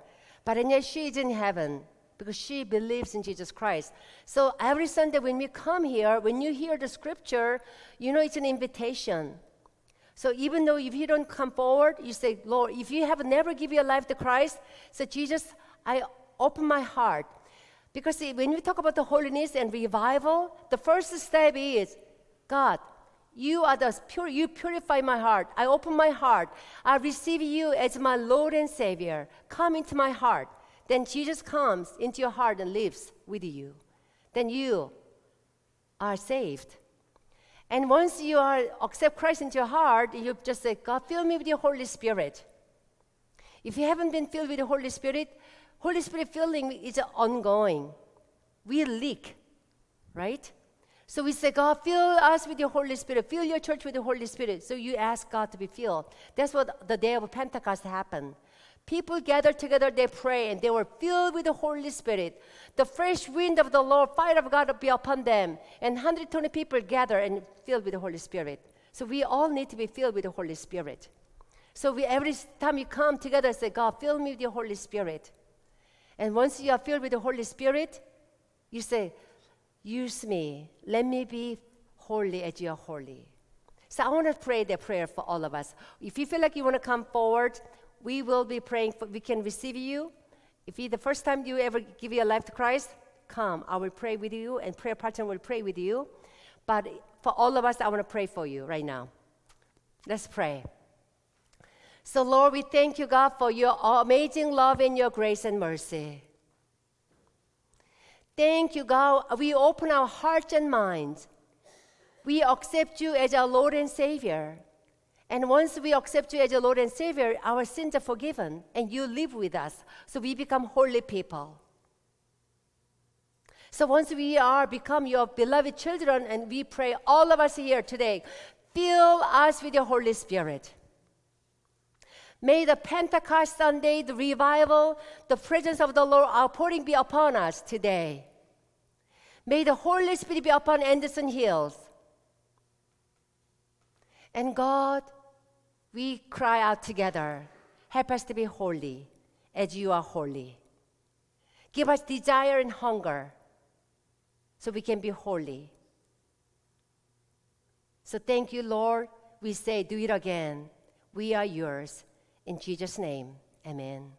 but 0.45 0.58
and 0.58 0.69
yet 0.71 0.84
she 0.84 1.05
she's 1.05 1.17
in 1.17 1.29
heaven 1.29 1.81
because 2.17 2.36
she 2.36 2.63
believes 2.63 3.15
in 3.15 3.23
Jesus 3.23 3.51
Christ. 3.51 3.93
So 4.25 4.53
every 4.60 4.88
Sunday 4.88 5.19
when 5.19 5.38
we 5.38 5.47
come 5.47 5.84
here, 5.84 6.19
when 6.19 6.41
you 6.41 6.53
hear 6.53 6.77
the 6.77 6.88
scripture, 6.88 7.62
you 7.97 8.13
know 8.13 8.21
it's 8.21 8.38
an 8.38 8.45
invitation. 8.45 9.36
So 10.15 10.32
even 10.36 10.63
though 10.63 10.78
if 10.78 10.95
you 10.95 11.06
don't 11.06 11.28
come 11.28 11.51
forward, 11.51 11.95
you 12.01 12.13
say, 12.13 12.39
Lord, 12.45 12.71
if 12.73 12.89
you 12.89 13.06
have 13.06 13.23
never 13.25 13.54
given 13.54 13.75
your 13.75 13.84
life 13.84 14.08
to 14.08 14.15
Christ, 14.15 14.60
say, 14.91 15.06
Jesus, 15.06 15.54
I 15.86 16.04
open 16.39 16.65
my 16.65 16.82
heart. 16.82 17.25
Because 17.91 18.19
when 18.19 18.51
we 18.51 18.62
talk 18.62 18.78
about 18.78 18.95
the 18.95 19.04
holiness 19.04 19.56
and 19.56 19.71
revival, 19.71 20.56
the 20.69 20.78
first 20.78 21.17
step 21.19 21.54
is, 21.58 21.97
God, 22.47 22.80
you 23.36 23.63
are 23.63 23.75
the 23.75 23.93
pure, 24.08 24.30
you 24.30 24.47
purify 24.47 25.01
my 25.01 25.17
heart. 25.17 25.49
I 25.58 25.65
open 25.65 25.95
my 25.95 26.10
heart. 26.10 26.49
I 26.86 26.95
receive 26.95 27.41
you 27.41 27.73
as 27.73 27.99
my 27.99 28.15
Lord 28.15 28.54
and 28.54 28.69
Savior. 28.69 29.28
Come 29.49 29.75
into 29.75 29.95
my 29.95 30.12
heart. 30.12 30.47
Then 30.88 31.04
Jesus 31.04 31.42
comes 31.42 31.94
into 32.00 32.21
your 32.21 32.29
heart 32.29 32.62
and 32.62 32.71
lives 32.71 33.12
with 33.25 33.44
you. 33.44 33.75
Then 34.33 34.50
you 34.50 34.92
are 36.00 36.15
saved. 36.15 36.77
And 37.70 37.90
once 37.90 38.22
you 38.22 38.38
are 38.38 38.63
accept 38.82 39.18
Christ 39.18 39.42
into 39.42 39.58
your 39.58 39.68
heart, 39.68 40.13
you 40.13 40.38
just 40.44 40.62
say, 40.62 40.76
God, 40.76 41.04
fill 41.08 41.24
me 41.24 41.38
with 41.38 41.48
your 41.48 41.58
Holy 41.58 41.86
Spirit. 41.86 42.46
If 43.63 43.78
you 43.78 43.86
haven't 43.86 44.12
been 44.12 44.28
filled 44.28 44.50
with 44.50 44.60
the 44.60 44.66
Holy 44.66 44.90
Spirit, 44.90 45.40
Holy 45.80 46.02
Spirit 46.02 46.32
filling 46.32 46.72
is 46.72 47.00
ongoing. 47.16 47.90
We 48.66 48.86
leak, 48.86 49.36
right? 50.13 50.52
So 51.08 51.24
we 51.24 51.32
say, 51.32 51.52
God, 51.52 51.80
fill 51.84 52.18
us 52.18 52.48
with 52.48 52.60
your 52.60 52.70
Holy 52.70 52.96
Spirit. 52.96 53.30
Fill 53.30 53.44
your 53.44 53.60
church 53.60 53.86
with 53.86 53.94
the 53.94 54.02
Holy 54.02 54.26
Spirit. 54.26 54.63
So 54.63 54.74
you 54.74 54.96
ask 54.96 55.30
God 55.30 55.52
to 55.52 55.58
be 55.58 55.68
filled. 55.68 56.06
That's 56.36 56.54
what 56.54 56.88
the 56.88 56.98
day 56.98 57.16
of 57.16 57.30
Pentecost 57.32 57.84
happened. 57.84 58.36
People 58.86 59.19
gathered 59.19 59.58
together, 59.58 59.90
they 59.90 60.06
pray, 60.06 60.52
and 60.52 60.62
they 60.62 60.69
were 60.69 60.86
filled 61.00 61.33
with 61.33 61.46
the 61.46 61.54
Holy 61.54 61.90
Spirit. 61.90 62.40
The 62.75 62.86
fresh 62.86 63.27
wind 63.27 63.58
of 63.58 63.71
the 63.71 63.81
Lord, 63.81 64.12
fire 64.15 64.38
of 64.38 64.52
God, 64.52 64.79
be 64.79 64.90
upon 64.90 65.23
them. 65.23 65.58
And 65.81 65.96
120 65.96 66.50
people 66.50 66.79
gathered 66.81 67.21
and 67.21 67.42
filled 67.65 67.83
with 67.83 67.94
the 67.94 68.00
Holy 68.00 68.19
Spirit. 68.19 68.60
So 68.92 69.06
we 69.06 69.23
all 69.23 69.50
need 69.50 69.69
to 69.69 69.75
be 69.75 69.88
filled 69.88 70.13
with 70.13 70.23
the 70.23 70.31
Holy 70.31 70.54
Spirit. 70.54 71.10
So 71.73 71.92
we, 71.92 72.06
every 72.06 72.36
time 72.60 72.77
you 72.77 72.86
come 72.86 73.17
together, 73.17 73.52
say, 73.54 73.71
God, 73.71 74.00
fill 74.00 74.19
me 74.19 74.31
with 74.31 74.42
your 74.42 74.52
Holy 74.52 74.75
Spirit. 74.75 75.31
And 76.19 76.36
once 76.36 76.62
you 76.62 76.71
are 76.71 76.77
filled 76.77 77.02
with 77.02 77.12
the 77.12 77.19
Holy 77.19 77.44
Spirit, 77.44 78.00
you 78.69 78.81
say, 78.81 79.13
use 79.83 80.25
me. 80.25 80.69
Let 80.86 81.06
me 81.06 81.25
be 81.25 81.58
holy 81.98 82.44
as 82.44 82.62
you 82.62 82.69
are 82.69 82.77
holy. 82.77 83.25
So 83.90 84.04
I 84.04 84.10
want 84.10 84.27
to 84.27 84.33
pray 84.33 84.63
that 84.65 84.81
prayer 84.81 85.08
for 85.08 85.23
all 85.27 85.44
of 85.44 85.54
us. 85.56 85.73
If 86.00 86.17
you 86.17 86.25
feel 86.25 86.42
like 86.42 86.56
you 86.56 86.63
want 86.63 86.75
to 86.75 86.79
come 86.79 87.04
forward, 87.04 87.60
we 88.06 88.21
will 88.21 88.45
be 88.45 88.60
praying 88.60 88.93
for, 88.93 89.06
we 89.08 89.19
can 89.19 89.43
receive 89.43 89.75
you. 89.75 90.12
If 90.67 90.75
the 90.75 90.97
first 90.97 91.25
time 91.25 91.45
you 91.45 91.58
ever 91.58 91.79
give 91.79 92.13
your 92.13 92.25
life 92.25 92.45
to 92.45 92.51
Christ, 92.51 92.89
come. 93.27 93.65
I 93.67 93.77
will 93.77 93.89
pray 93.89 94.15
with 94.15 94.31
you, 94.31 94.60
and 94.60 94.77
prayer 94.77 94.95
partner 94.95 95.25
will 95.25 95.39
pray 95.39 95.62
with 95.62 95.77
you. 95.77 96.08
But 96.65 96.87
for 97.21 97.33
all 97.33 97.58
of 97.58 97.65
us, 97.65 97.81
I 97.81 97.87
want 97.89 97.99
to 97.99 98.12
pray 98.17 98.27
for 98.27 98.47
you 98.47 98.65
right 98.65 98.85
now. 98.85 99.10
Let's 100.08 100.27
pray. 100.27 100.63
So, 102.03 102.21
Lord, 102.21 102.53
we 102.53 102.62
thank 102.62 102.99
you, 102.99 103.08
God, 103.08 103.33
for 103.39 103.49
your 103.49 103.75
amazing 103.81 104.51
love 104.51 104.79
and 104.79 104.97
your 104.97 105.10
grace 105.10 105.43
and 105.43 105.60
mercy. 105.60 106.21
Thank 108.37 108.75
you, 108.75 108.83
God. 108.83 109.23
We 109.37 109.53
open 109.53 109.91
our 109.91 110.08
hearts 110.08 110.53
and 110.53 110.69
minds. 110.69 111.27
We 112.23 112.43
accept 112.43 113.01
you 113.01 113.15
as 113.15 113.33
our 113.33 113.47
Lord 113.47 113.73
and 113.73 113.89
Savior. 113.89 114.60
And 115.30 115.50
once 115.50 115.80
we 115.80 115.94
accept 115.94 116.34
you 116.34 116.42
as 116.42 116.52
your 116.52 116.62
Lord 116.62 116.78
and 116.78 116.92
Savior, 116.92 117.36
our 117.44 117.65
sins 117.65 117.96
are 117.96 118.00
forgiven 118.00 118.63
and 118.76 118.92
you 118.92 119.08
live 119.08 119.34
with 119.34 119.56
us. 119.56 119.84
So 120.06 120.19
we 120.19 120.36
become 120.36 120.65
holy 120.65 121.02
people. 121.02 121.60
So 123.71 123.86
once 123.88 124.13
we 124.13 124.38
are 124.38 124.67
become 124.67 125.06
your 125.08 125.28
beloved 125.28 125.76
children 125.76 126.26
and 126.30 126.48
we 126.48 126.63
pray 126.63 126.96
all 127.06 127.32
of 127.32 127.40
us 127.40 127.58
here 127.58 127.82
today, 127.82 128.23
fill 128.73 129.21
us 129.23 129.62
with 129.62 129.73
your 129.73 129.84
Holy 129.84 130.13
Spirit. 130.13 130.73
May 132.42 132.63
the 132.63 132.76
Pentecost 132.76 133.58
Sunday, 133.58 134.04
the 134.04 134.13
revival, 134.13 135.00
the 135.28 135.36
presence 135.36 135.82
of 135.82 135.96
the 135.96 136.06
Lord 136.06 136.30
outpouring 136.30 136.86
be 136.86 136.94
upon 136.94 137.36
us 137.36 137.62
today. 137.62 138.26
May 139.46 139.63
the 139.63 139.76
Holy 139.76 140.15
Spirit 140.15 140.44
be 140.44 140.50
upon 140.52 140.84
Anderson 140.84 141.28
Hills. 141.28 141.78
And 144.36 144.54
God, 144.54 145.04
we 145.94 146.17
cry 146.29 146.62
out 146.62 146.83
together, 146.83 147.48
help 147.88 148.12
us 148.12 148.23
to 148.25 148.33
be 148.33 148.44
holy 148.44 149.08
as 149.56 149.75
you 149.75 149.94
are 149.94 150.04
holy. 150.04 150.60
Give 151.71 151.88
us 151.88 152.02
desire 152.02 152.60
and 152.60 152.69
hunger 152.69 153.33
so 154.60 154.71
we 154.71 154.81
can 154.81 155.00
be 155.00 155.08
holy. 155.08 155.71
So 158.04 158.19
thank 158.19 158.52
you, 158.52 158.62
Lord. 158.62 159.08
We 159.42 159.54
say, 159.54 159.83
do 159.83 159.98
it 159.98 160.12
again. 160.12 160.69
We 161.13 161.33
are 161.33 161.46
yours. 161.46 162.04
In 162.46 162.60
Jesus' 162.60 163.00
name, 163.00 163.36
amen. 163.65 164.12